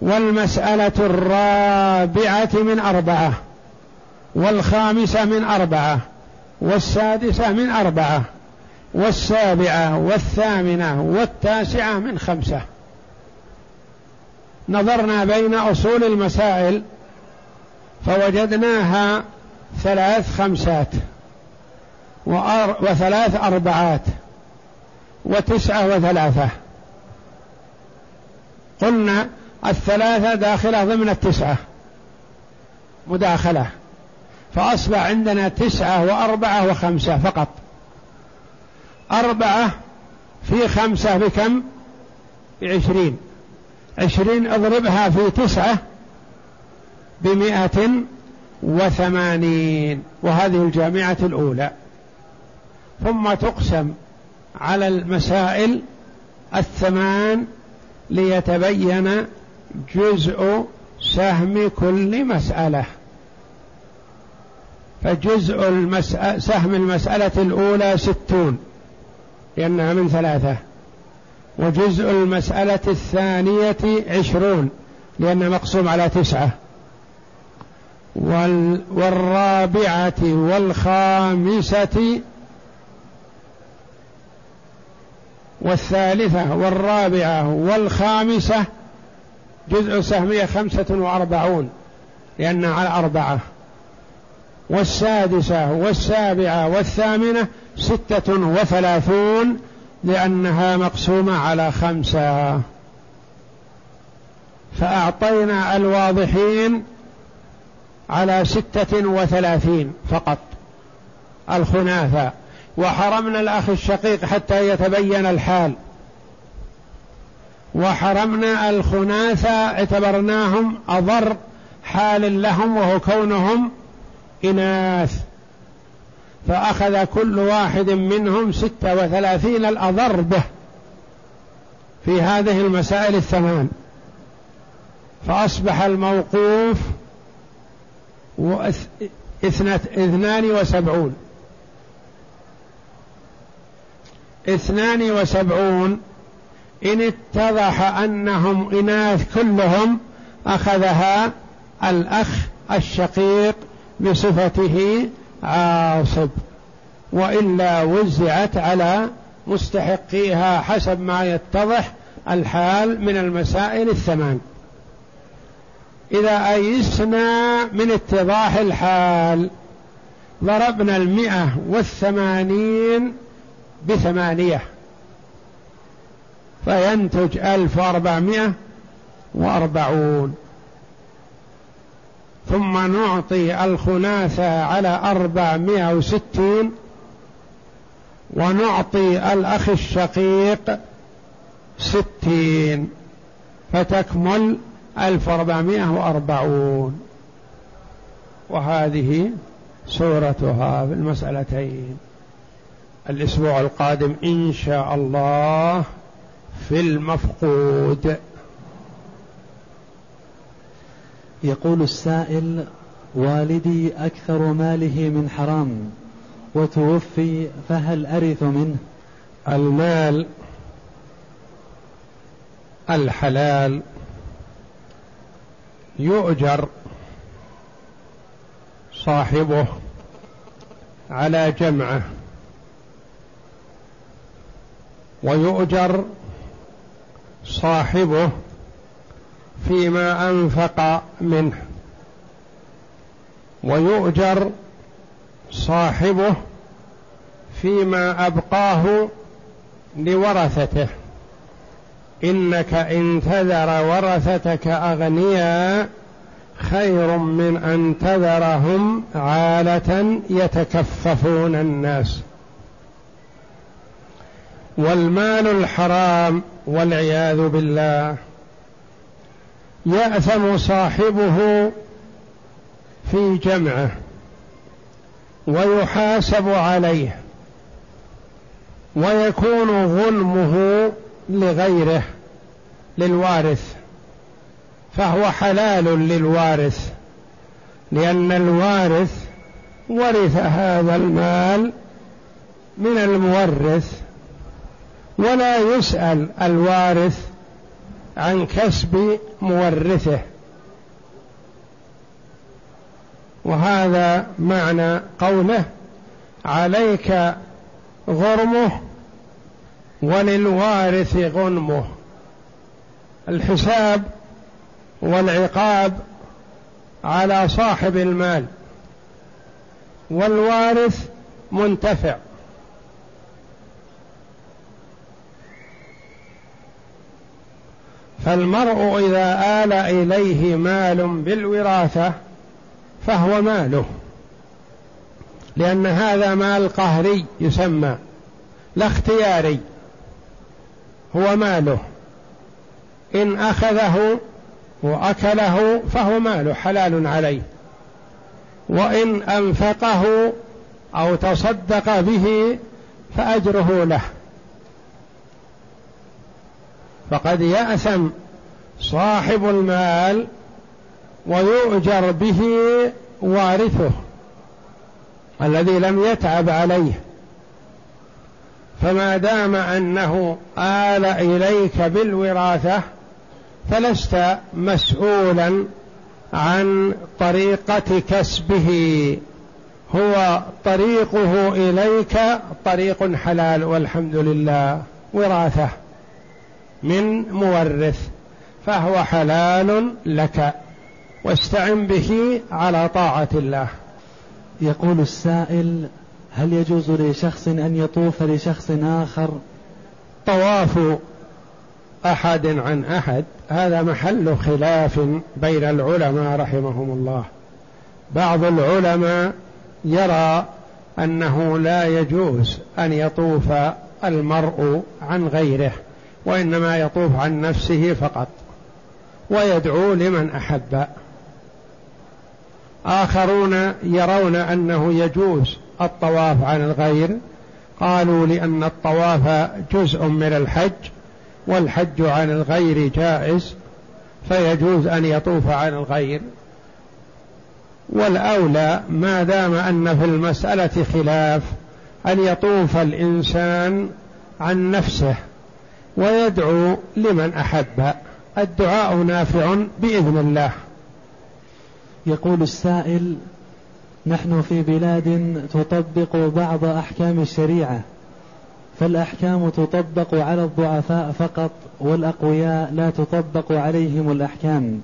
[0.01, 3.33] والمسألة الرابعة من أربعة.
[4.35, 5.99] والخامسة من أربعة
[6.61, 8.23] والسادسة من أربعة
[8.93, 12.61] والسابعة والثامنة والتاسعة من خمسة.
[14.69, 16.83] نظرنا بين أصول المسائل
[18.05, 19.23] فوجدناها
[19.83, 20.87] ثلاث خمسات
[22.81, 24.01] وثلاث أربعات
[25.25, 26.49] وتسعة وثلاثة.
[28.81, 29.27] قلنا
[29.65, 31.57] الثلاثة داخلة ضمن التسعة
[33.07, 33.67] مداخلة.
[34.55, 37.47] فأصبح عندنا تسعة وأربعة وخمسة فقط.
[39.11, 39.71] أربعة
[40.49, 41.61] في خمسة بكم؟
[42.61, 43.17] بعشرين
[43.97, 45.77] عشرين اضربها في تسعة
[47.21, 47.89] بمئة
[48.63, 50.03] وثمانين.
[50.23, 51.71] وهذه الجامعة الأولى.
[53.03, 53.93] ثم تقسم
[54.61, 55.81] على المسائل
[56.55, 57.45] الثمان
[58.09, 59.25] ليتبين
[59.95, 60.65] جزء
[61.13, 62.85] سهم كل مسألة.
[65.05, 68.57] فجزء المسألة سهم المسألة الأولى ستون
[69.57, 70.57] لأنها من ثلاثة.
[71.57, 74.69] وجزء المسألة الثانية عشرون
[75.19, 76.49] لأنها مقسوم على تسعة.
[78.15, 82.21] وال والرابعة والخامسة
[85.61, 88.65] والثالثة والرابعة والخامسة
[89.69, 91.69] جزء سهمية خمسة وأربعون
[92.39, 93.39] لأنها على أربعة.
[94.69, 97.47] والسادسة والسابعة والثامنة
[97.77, 99.59] ستة وثلاثون
[100.03, 102.61] لأنها مقسومة على خمسة.
[104.79, 106.83] فأعطينا الواضحين
[108.09, 110.37] على ستة وثلاثين فقط.
[111.51, 112.31] الخناثة.
[112.77, 115.73] وحرمنا الأخ الشقيق حتى يتبين الحال.
[117.75, 121.35] وحرمنا الخناثة اعتبرناهم أضر
[121.83, 123.71] حال لهم وهو كونهم
[124.43, 125.21] إناث.
[126.47, 130.43] فأخذ كل واحد منهم ستة وثلاثين الأضر به
[132.05, 133.69] في هذه المسائل الثمان.
[135.27, 136.77] فأصبح الموقوف
[139.43, 141.15] اثنان وسبعون.
[144.49, 146.01] اثنان وسبعون.
[146.85, 149.99] إن اتضح أنهم إناث كلهم
[150.47, 151.31] أخذها
[151.83, 152.27] الأخ
[152.71, 153.55] الشقيق
[153.99, 155.09] بصفته
[155.43, 156.29] عاصب
[157.13, 159.09] وإلا وزعت على
[159.47, 161.91] مستحقيها حسب ما يتضح
[162.29, 164.39] الحال من المسائل الثمان.
[166.11, 169.49] إذا أيسنا من اتضاح الحال
[170.43, 173.13] ضربنا المئة والثمانين
[173.87, 174.61] بثمانية
[176.65, 178.53] فينتج ألف وأربعمائة
[179.35, 180.35] وأربعون.
[182.49, 186.71] ثم نعطي الخناثة على أربعمائة وستين
[188.33, 190.79] ونعطي الأخ الشقيق
[191.77, 192.89] ستين
[193.73, 194.57] فتكمل
[194.99, 196.99] ألف وأربعمائة وأربعون.
[198.49, 199.29] وهذه
[199.87, 201.97] سورتها في المسألتين.
[203.09, 205.83] الأسبوع القادم إن شاء الله
[206.69, 208.17] في المفقود.
[211.45, 212.65] يقول السائل
[213.15, 215.91] والدي أكثر ماله من حرام
[216.55, 218.75] وتوفي فهل أرث منه؟
[219.47, 220.27] المال
[222.89, 223.81] الحلال
[225.99, 226.67] يؤجر
[228.93, 229.67] صاحبه
[231.09, 232.01] على جمعه
[235.23, 236.05] ويؤجر
[237.45, 238.29] صاحبه
[239.67, 241.61] فيما أنفق منه.
[243.63, 244.51] ويؤجر
[245.51, 246.33] صاحبه
[247.61, 249.09] فيما أبقاه
[249.97, 250.87] لورثته.
[252.23, 255.89] إنك إن تذر ورثتك اغنياء
[256.57, 262.21] خير من أن تذرهم عالة يتكففون الناس.
[264.77, 268.15] والمال الحرام والعياذ بالله.
[269.85, 271.71] يأثم صاحبه
[273.11, 273.91] في جمعه
[275.47, 277.19] ويحاسب عليه
[278.95, 280.91] ويكون ظلمه
[281.29, 282.03] لغيره
[282.97, 283.75] للوارث
[284.97, 286.91] فهو حلال للوارث
[287.91, 289.25] لأن الوارث
[289.89, 291.71] ورث هذا المال
[292.77, 294.01] من المورث
[295.17, 297.34] ولا يسأل الوارث
[298.17, 300.19] عن كسب مورثه.
[303.45, 305.63] وهذا معنى قوله
[306.45, 307.33] عليك
[308.09, 308.71] غرمه
[310.01, 311.85] وللوارث غنمه.
[313.29, 314.03] الحساب
[315.01, 315.99] والعقاب
[317.03, 318.45] على صاحب المال.
[320.09, 321.09] والوارث
[321.51, 322.15] منتفع.
[328.25, 332.13] فالمرء إذا آل إليه مال بالوراثة
[333.07, 333.85] فهو ماله
[335.57, 337.97] لأن هذا مال قهري يسمى
[338.75, 339.59] لا اختياري
[341.15, 341.79] هو ماله.
[343.15, 344.19] إن أخذه
[344.83, 347.41] وأكله فهو ماله حلال عليه.
[348.69, 350.33] وإن أنفقه
[350.95, 352.57] أو تصدق به
[353.17, 354.01] فأجره له.
[357.11, 358.07] فقد يأثم
[358.79, 360.27] صاحب المال
[361.27, 362.41] ويؤجر به
[363.21, 363.91] وارثه
[365.41, 366.91] الذي لم يتعب عليه.
[368.81, 372.81] فما دام أنه آل إليك بالوراثة
[373.71, 375.65] فلست مسؤولا
[376.33, 378.69] عن طريقة كسبه.
[379.95, 382.17] هو طريقه إليك
[382.65, 384.81] طريق حلال والحمد لله.
[385.13, 385.69] وراثة.
[386.83, 388.09] من مورث
[388.65, 390.53] فهو حلال لك.
[391.23, 393.67] واستعن به على طاعة الله.
[394.61, 395.87] يقول السائل
[396.35, 399.29] هل يجوز لشخص أن يطوف لشخص آخر؟
[400.25, 400.79] طواف
[402.05, 404.99] أحد عن أحد هذا محل خلاف
[405.37, 407.23] بين العلماء رحمهم الله.
[408.15, 409.33] بعض العلماء
[409.85, 410.45] يرى
[410.99, 413.43] أنه لا يجوز أن يطوف
[414.03, 415.71] المرء عن غيره.
[416.25, 418.27] وإنما يطوف عن نفسه فقط
[419.29, 420.85] ويدعو لمن أحب.
[422.85, 427.09] آخرون يرون أنه يجوز الطواف عن الغير
[427.79, 430.71] قالوا لأن الطواف جزء من الحج
[431.47, 433.55] والحج عن الغير جائز
[434.29, 436.21] فيجوز أن يطوف عن الغير.
[437.89, 441.41] والأولى ما دام أن في المسألة خلاف
[442.07, 443.89] أن يطوف الإنسان
[444.39, 445.15] عن نفسه.
[445.97, 447.93] ويدعو لمن أحب.
[448.37, 450.51] الدعاء نافع بإذن الله.
[452.05, 453.15] يقول السائل
[454.07, 457.81] نحن في بلاد تطبق بعض أحكام الشريعة
[458.79, 464.81] فالأحكام تطبق على الضعفاء فقط والأقوياء لا تطبق عليهم الأحكام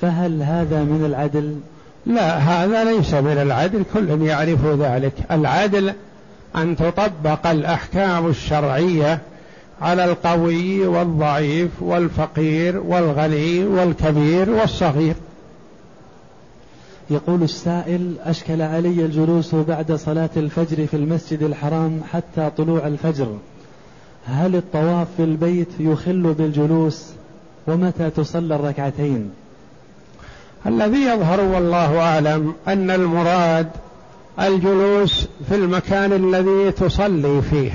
[0.00, 1.56] فهل هذا من العدل؟
[2.06, 5.12] لا هذا ليس من العدل كل يعرف ذلك.
[5.30, 5.92] العدل
[6.56, 9.18] أن تطبق الأحكام الشرعية
[9.82, 15.14] على القوي والضعيف والفقير والغني والكبير والصغير.
[17.10, 23.36] يقول السائل أشكل علي الجلوس بعد صلاة الفجر في المسجد الحرام حتى طلوع الفجر.
[24.26, 27.06] هل الطواف في البيت يخل بالجلوس
[27.66, 29.30] ومتى تصلى الركعتين؟
[30.66, 33.70] الذي يظهر والله أعلم أن المراد
[34.40, 37.72] الجلوس في المكان الذي تصلي فيه.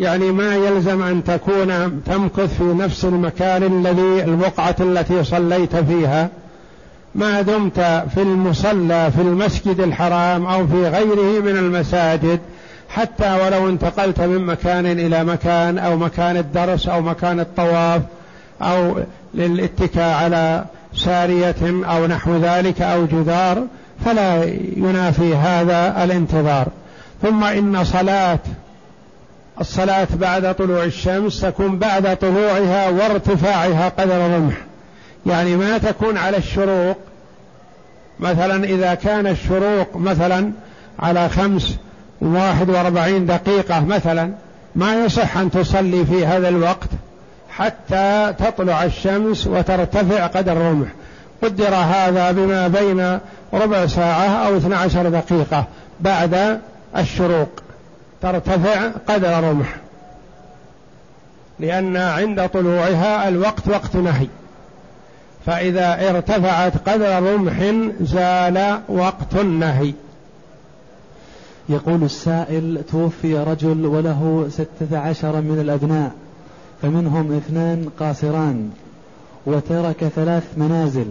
[0.00, 6.28] يعني ما يلزم أن تكون تمكث في نفس المكان الذي البقعة التي صليت فيها.
[7.14, 7.80] ما دمت
[8.14, 12.40] في المصلى في المسجد الحرام أو في غيره من المساجد
[12.88, 18.02] حتى ولو انتقلت من مكان إلى مكان أو مكان الدرس أو مكان الطواف
[18.62, 18.96] أو
[19.34, 23.62] للاتكاء على سارية أو نحو ذلك أو جدار
[24.04, 24.44] فلا
[24.76, 26.68] ينافي هذا الانتظار.
[27.22, 28.38] ثم إن صلاة
[29.60, 34.54] الصلاة بعد طلوع الشمس تكون بعد طلوعها وارتفاعها قدر رمح.
[35.26, 36.98] يعني ما تكون على الشروق.
[38.20, 40.50] مثلا إذا كان الشروق مثلا
[40.98, 41.76] على خمس
[42.20, 44.32] واحد وأربعين دقيقة مثلا
[44.74, 46.88] ما يصح أن تصلي في هذا الوقت
[47.50, 50.88] حتى تطلع الشمس وترتفع قدر رمح.
[51.42, 53.18] قدر هذا بما بين
[53.52, 55.64] ربع ساعة أو 12 دقيقة
[56.00, 56.60] بعد
[56.96, 57.65] الشروق.
[58.32, 59.76] ترتفع قدر رمح.
[61.60, 64.26] لأن عند طلوعها الوقت وقت نهي.
[65.46, 69.92] فإذا ارتفعت قدر رمح زال وقت النهي
[71.68, 76.12] يقول السائل توفي رجل وله ستة عشر من الأبناء
[76.82, 78.70] فمنهم اثنان قاصران
[79.46, 81.06] وترك ثلاث منازل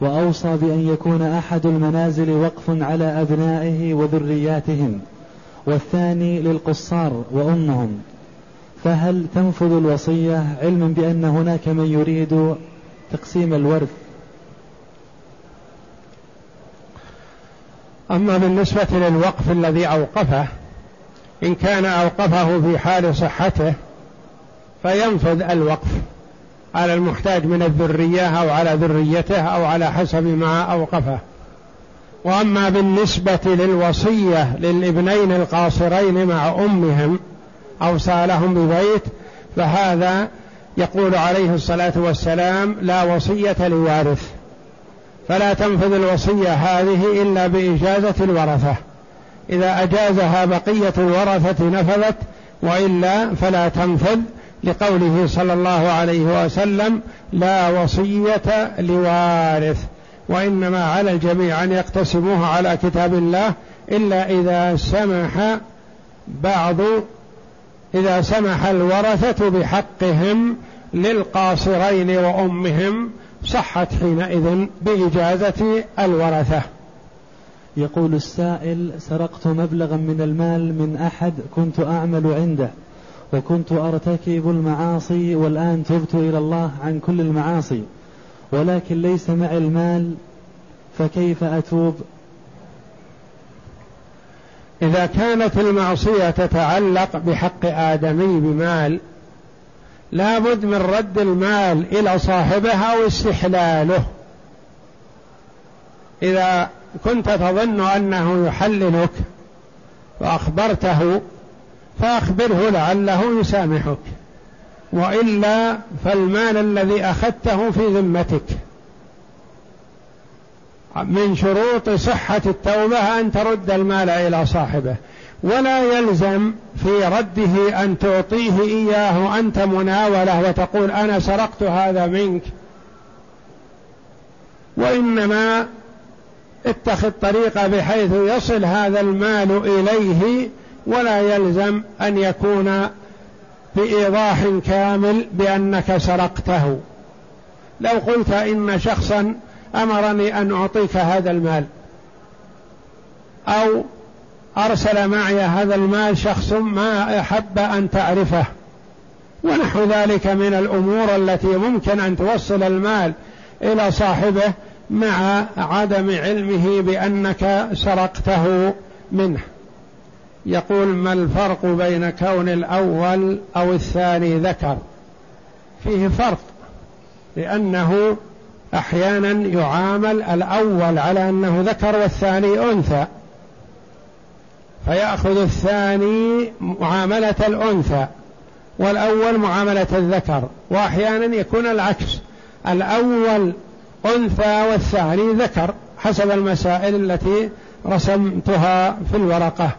[0.00, 5.00] وأوصى بأن يكون أحد المنازل وقف على أبنائه وذرياتهم.
[5.66, 8.02] والثاني للقصار وأمهم.
[8.84, 12.54] فهل تنفذ الوصية علما بأن هناك من يريد
[13.12, 13.88] تقسيم الورث؟
[18.10, 20.46] أما بالنسبة للوقف الذي أوقفه
[21.42, 23.74] إن كان أوقفه في حال صحته
[24.82, 25.88] فينفذ الوقف
[26.74, 31.18] على المحتاج من الذرية أو على ذريته أو على حسب ما أوقفه.
[32.24, 37.18] وأما بالنسبة للوصية للابنين القاصرين مع أمهم
[37.82, 39.02] أوصى لهم ببيت
[39.56, 40.28] فهذا
[40.76, 44.30] يقول عليه الصلاة والسلام لا وصية لوارث.
[45.28, 48.74] فلا تنفذ الوصية هذه إلا بإجازة الورثة.
[49.50, 52.16] إذا أجازها بقية الورثة نفذت
[52.62, 54.18] وإلا فلا تنفذ
[54.64, 57.00] لقوله صلى الله عليه وسلم
[57.32, 59.84] لا وصية لوارث.
[60.32, 63.54] وإنما على الجميع أن يقتسموها على كتاب الله
[63.90, 65.58] إلا إذا سمح
[66.42, 66.76] بعض
[67.94, 70.56] إذا سمح الورثة بحقهم
[70.94, 73.10] للقاصرين وأمهم
[73.44, 76.62] صحت حينئذ بإجازة الورثة.
[77.76, 82.70] يقول السائل سرقت مبلغا من المال من أحد كنت أعمل عنده
[83.32, 87.82] وكنت أرتكب المعاصي والآن تبت إلى الله عن كل المعاصي.
[88.52, 90.14] ولكن ليس معي المال
[90.98, 92.00] فكيف أتوب؟
[94.82, 99.00] إذا كانت المعصية تتعلق بحق آدمي بمال
[100.12, 104.04] لا بد من رد المال إلى صاحبه أو استحلاله
[106.22, 106.70] إذا
[107.04, 109.10] كنت تظن أنه يحللك
[110.20, 111.20] وأخبرته
[112.00, 113.98] فأخبره لعله يسامحك.
[114.92, 118.42] وإلا فالمال الذي أخذته في ذمتك.
[120.96, 124.96] من شروط صحة التوبة أن ترد المال إلى صاحبه
[125.42, 126.52] ولا يلزم
[126.84, 132.42] في رده أن تعطيه إياه أنت مناولة وتقول أنا سرقت هذا منك.
[134.76, 135.66] وإنما
[136.66, 140.48] اتخذ طريقة بحيث يصل هذا المال إليه
[140.86, 142.88] ولا يلزم أن يكون
[143.76, 146.78] بإيضاح كامل بأنك سرقته.
[147.80, 149.34] لو قلت إن شخصا
[149.74, 151.64] أمرني أن أعطيك هذا المال
[153.48, 153.84] أو
[154.58, 158.44] أرسل معي هذا المال شخص ما أحب أن تعرفه
[159.44, 163.12] ونحو ذلك من الأمور التي ممكن أن توصل المال
[163.62, 164.52] إلى صاحبه
[164.90, 168.74] مع عدم علمه بأنك سرقته
[169.12, 169.40] منه.
[170.46, 174.76] يقول ما الفرق بين كون الأول أو الثاني ذكر؟
[175.84, 176.38] فيه فرق
[177.36, 178.16] لأنه
[178.74, 183.06] أحيانا يعامل الأول على أنه ذكر والثاني أنثى.
[184.84, 188.06] فيأخذ الثاني معاملة الأنثى
[188.78, 190.42] والأول معاملة الذكر.
[190.70, 192.18] وأحيانا يكون العكس
[192.68, 193.52] الأول
[194.16, 197.48] أنثى والثاني ذكر حسب المسائل التي
[197.86, 199.70] رسمتها في الورقة.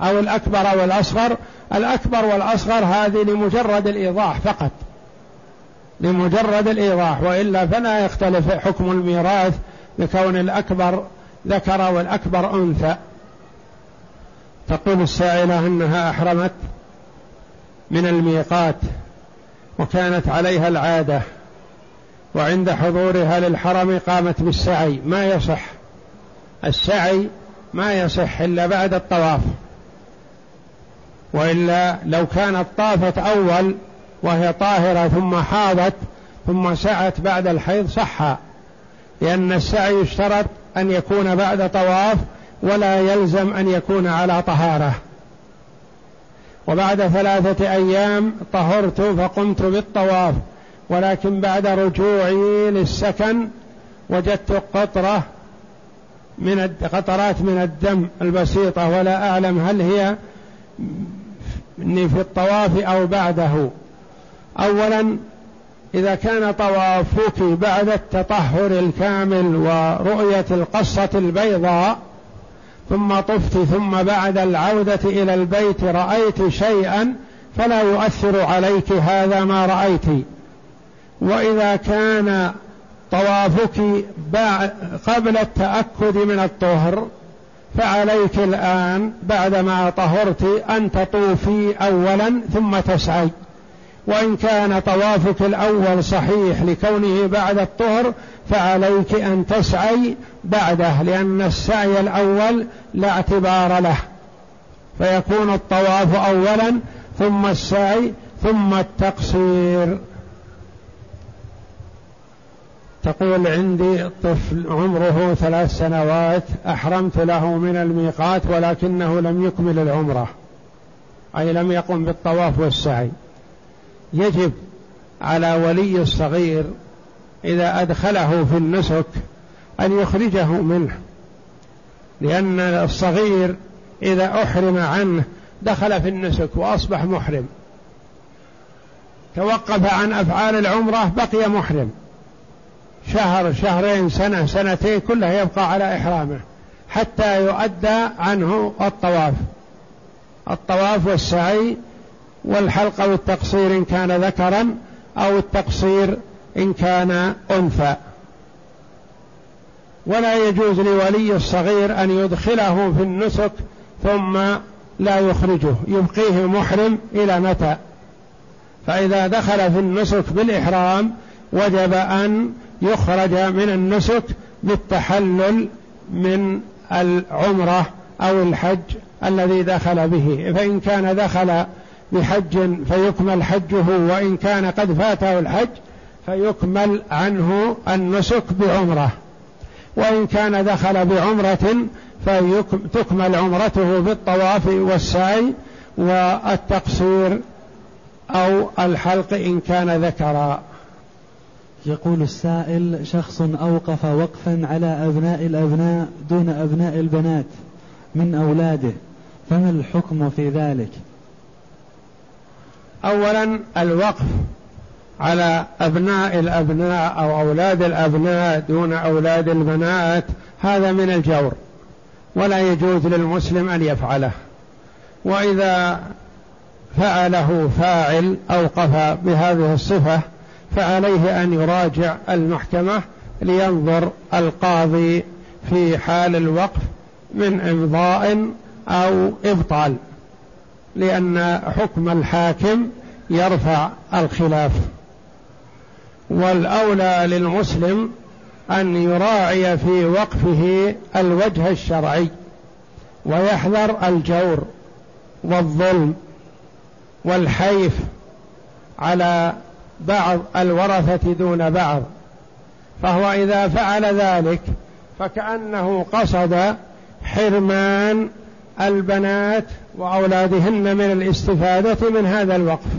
[0.00, 1.36] أو الأكبر والأصغر
[1.74, 4.70] الأكبر والأصغر هذه لمجرد الإيضاح فقط.
[6.00, 9.54] لمجرد الإيضاح وإلا فلا يختلف حكم الميراث
[9.98, 11.04] لكون الأكبر
[11.48, 12.96] ذكر والأكبر أنثى.
[14.68, 16.52] تقول السائلة أنها أحرمت
[17.90, 18.76] من الميقات
[19.78, 21.20] وكانت عليها العادة
[22.34, 25.00] وعند حضورها للحرم قامت بالسعي.
[25.06, 25.62] ما يصح.
[26.64, 27.28] السعي
[27.74, 29.40] ما يصح إلا بعد الطواف.
[31.36, 33.74] وإلا لو كانت طافت أول
[34.22, 35.94] وهي طاهرة ثم حاضت
[36.46, 38.36] ثم سعت بعد الحيض صح
[39.20, 42.16] لأن السعي يشترط أن يكون بعد طواف
[42.62, 44.92] ولا يلزم أن يكون على طهارة.
[46.66, 50.34] وبعد ثلاثة أيام طهرت فقمت بالطواف
[50.90, 53.48] ولكن بعد رجوعي للسكن
[54.10, 55.22] وجدت قطرة
[56.38, 60.16] من قطرات من الدم البسيطة ولا أعلم هل هي
[61.78, 63.68] في الطواف أو بعده.
[64.58, 65.16] أولا
[65.94, 71.98] إذا كان طوافك بعد التطهر الكامل ورؤية القصة البيضاء
[72.90, 77.14] ثم طفت ثم بعد العودة إلى البيت رأيت شيئا
[77.56, 80.24] فلا يؤثر عليك هذا ما رأيت.
[81.20, 82.52] وإذا كان
[83.10, 84.04] طوافك
[85.06, 87.06] قبل التأكد من الطهر
[87.78, 93.28] فعليك الآن بعدما طهرت أن تطوفي أولا ثم تسعي.
[94.06, 98.12] وإن كان طوافك الأول صحيح لكونه بعد الطهر
[98.50, 103.96] فعليك أن تسعي بعده لأن السعي الأول لا اعتبار له.
[104.98, 106.80] فيكون الطواف أولا
[107.18, 108.12] ثم السعي
[108.42, 109.98] ثم التقصير.
[113.06, 120.28] تقول عندي طفل عمره ثلاث سنوات أحرمت له من الميقات ولكنه لم يكمل العمرة.
[121.38, 123.10] أي لم يقم بالطواف والسعي.
[124.12, 124.52] يجب
[125.20, 126.64] على ولي الصغير
[127.44, 129.06] إذا أدخله في النسك
[129.80, 130.98] أن يخرجه منه.
[132.20, 133.56] لأن الصغير
[134.02, 135.24] إذا أحرم عنه
[135.62, 137.46] دخل في النسك وأصبح محرم.
[139.36, 141.90] توقف عن أفعال العمرة بقي محرم.
[143.12, 146.40] شهر شهرين سنة سنتين كلها يبقى على إحرامه
[146.88, 149.34] حتى يؤدى عنه الطواف.
[150.50, 151.76] الطواف والسعي
[152.44, 154.74] والحلق أو التقصير إن كان ذكرا
[155.18, 156.18] أو التقصير
[156.56, 157.96] إن كان أنثى.
[160.06, 163.52] ولا يجوز لولي الصغير أن يدخله في النسك
[164.02, 164.38] ثم
[164.98, 167.76] لا يخرجه يبقيه محرم إلى متى؟
[168.86, 171.14] فإذا دخل في النسك بالإحرام
[171.52, 172.52] وجب أن
[172.82, 174.24] يخرج من النسك
[174.62, 175.68] بالتحلل
[176.12, 176.60] من
[176.92, 177.86] العمرة
[178.20, 178.78] أو الحج
[179.24, 180.52] الذي دخل به.
[180.56, 181.64] فإن كان دخل
[182.12, 185.68] بحج فيكمل حجه وإن كان قد فاته الحج
[186.26, 189.10] فيكمل عنه النسك بعمرة.
[189.96, 191.76] وإن كان دخل بعمرة
[192.26, 195.52] فتكمل عمرته بالطواف والسعي
[195.96, 197.40] والتقصير
[198.30, 200.62] أو الحلق إن كان ذكرا.
[201.86, 207.44] يقول السائل شخص أوقف وقفا على أبناء الأبناء دون أبناء البنات
[208.14, 208.92] من أولاده
[209.50, 210.90] فما الحكم في ذلك؟
[213.04, 214.24] أولا الوقف
[215.20, 220.24] على أبناء الأبناء أو أولاد الأبناء دون أولاد البنات
[220.60, 221.52] هذا من الجور
[222.34, 224.30] ولا يجوز للمسلم أن يفعله.
[225.24, 226.00] وإذا
[226.96, 230.20] فعله فاعل أوقف بهذه الصفة
[230.76, 233.02] فعليه أن يراجع المحكمة
[233.42, 235.24] لينظر القاضي
[235.70, 236.80] في حال الوقف
[237.34, 238.48] من إمضاء
[238.88, 239.96] أو إبطال
[240.96, 242.88] لأن حكم الحاكم
[243.30, 244.72] يرفع الخلاف.
[246.30, 248.10] والأولى للمسلم
[248.70, 252.28] أن يراعي في وقفه الوجه الشرعي
[253.26, 254.64] ويحذر الجور
[255.44, 256.14] والظلم
[257.24, 257.92] والحيف
[258.98, 259.52] على
[260.00, 262.02] بعض الورثة دون بعض
[263.02, 264.60] فهو إذا فعل ذلك
[265.18, 266.76] فكأنه قصد
[267.24, 268.28] حرمان
[268.80, 269.64] البنات
[269.98, 272.90] وأولادهن من الاستفادة من هذا الوقف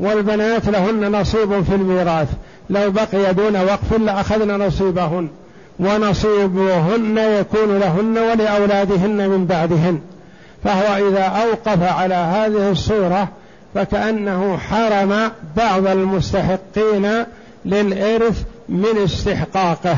[0.00, 2.28] والبنات لهن نصيب في الميراث
[2.70, 5.28] لو بقي دون وقف لأخذن نصيبهن
[5.80, 10.00] ونصيبهن يكون لهن ولأولادهن من بعدهن
[10.64, 13.28] فهو إذا أوقف على هذه الصورة
[13.74, 17.24] فكأنه حرم بعض المستحقين
[17.64, 19.96] للإرث من استحقاقه.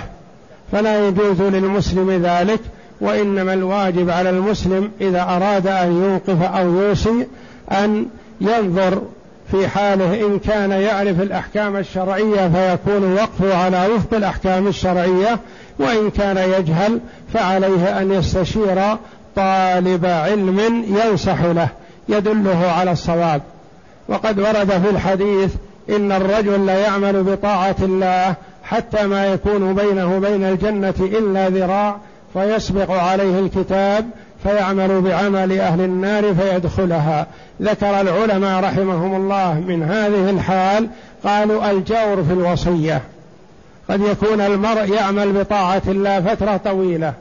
[0.73, 2.61] فلا يجوز للمسلم ذلك
[3.01, 7.27] وإنما الواجب على المسلم إذا أراد أن يوقف أو يوصي
[7.73, 8.07] أن
[8.41, 9.03] ينظر
[9.51, 10.27] في حاله.
[10.27, 15.39] إن كان يعرف الأحكام الشرعية فيكون وقفه على وفق الأحكام الشرعية
[15.79, 17.01] وإن كان يجهل
[17.35, 18.97] فعليه أن يستشير
[19.37, 21.69] طالب علم ينصح له
[22.09, 23.43] يدله على الصواب.
[24.09, 25.55] وقد ورد في الحديث
[25.91, 28.35] إن الرجل لا يعمل بطاعة الله
[28.65, 31.97] حتى ما يكون بينه وبين الجنة إلا ذراع
[32.35, 34.11] فيسبق عليه الكتاب
[34.43, 37.27] فيعمل بعمل أهل النار فيدخلها.
[37.63, 40.89] ذكر العلماء رحمهم الله من هذه الحال
[41.25, 43.03] قالوا الجور في الوصية.
[43.91, 47.13] قد يكون المرء يعمل بطاعة الله فترة طويلة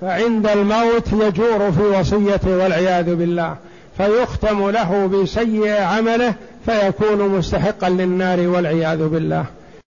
[0.00, 3.56] فعند الموت يجور في وصيته والعياذ بالله.
[3.96, 6.34] فيختم له بسيء عمله
[6.66, 9.46] فيكون مستحقا للنار والعياذ بالله.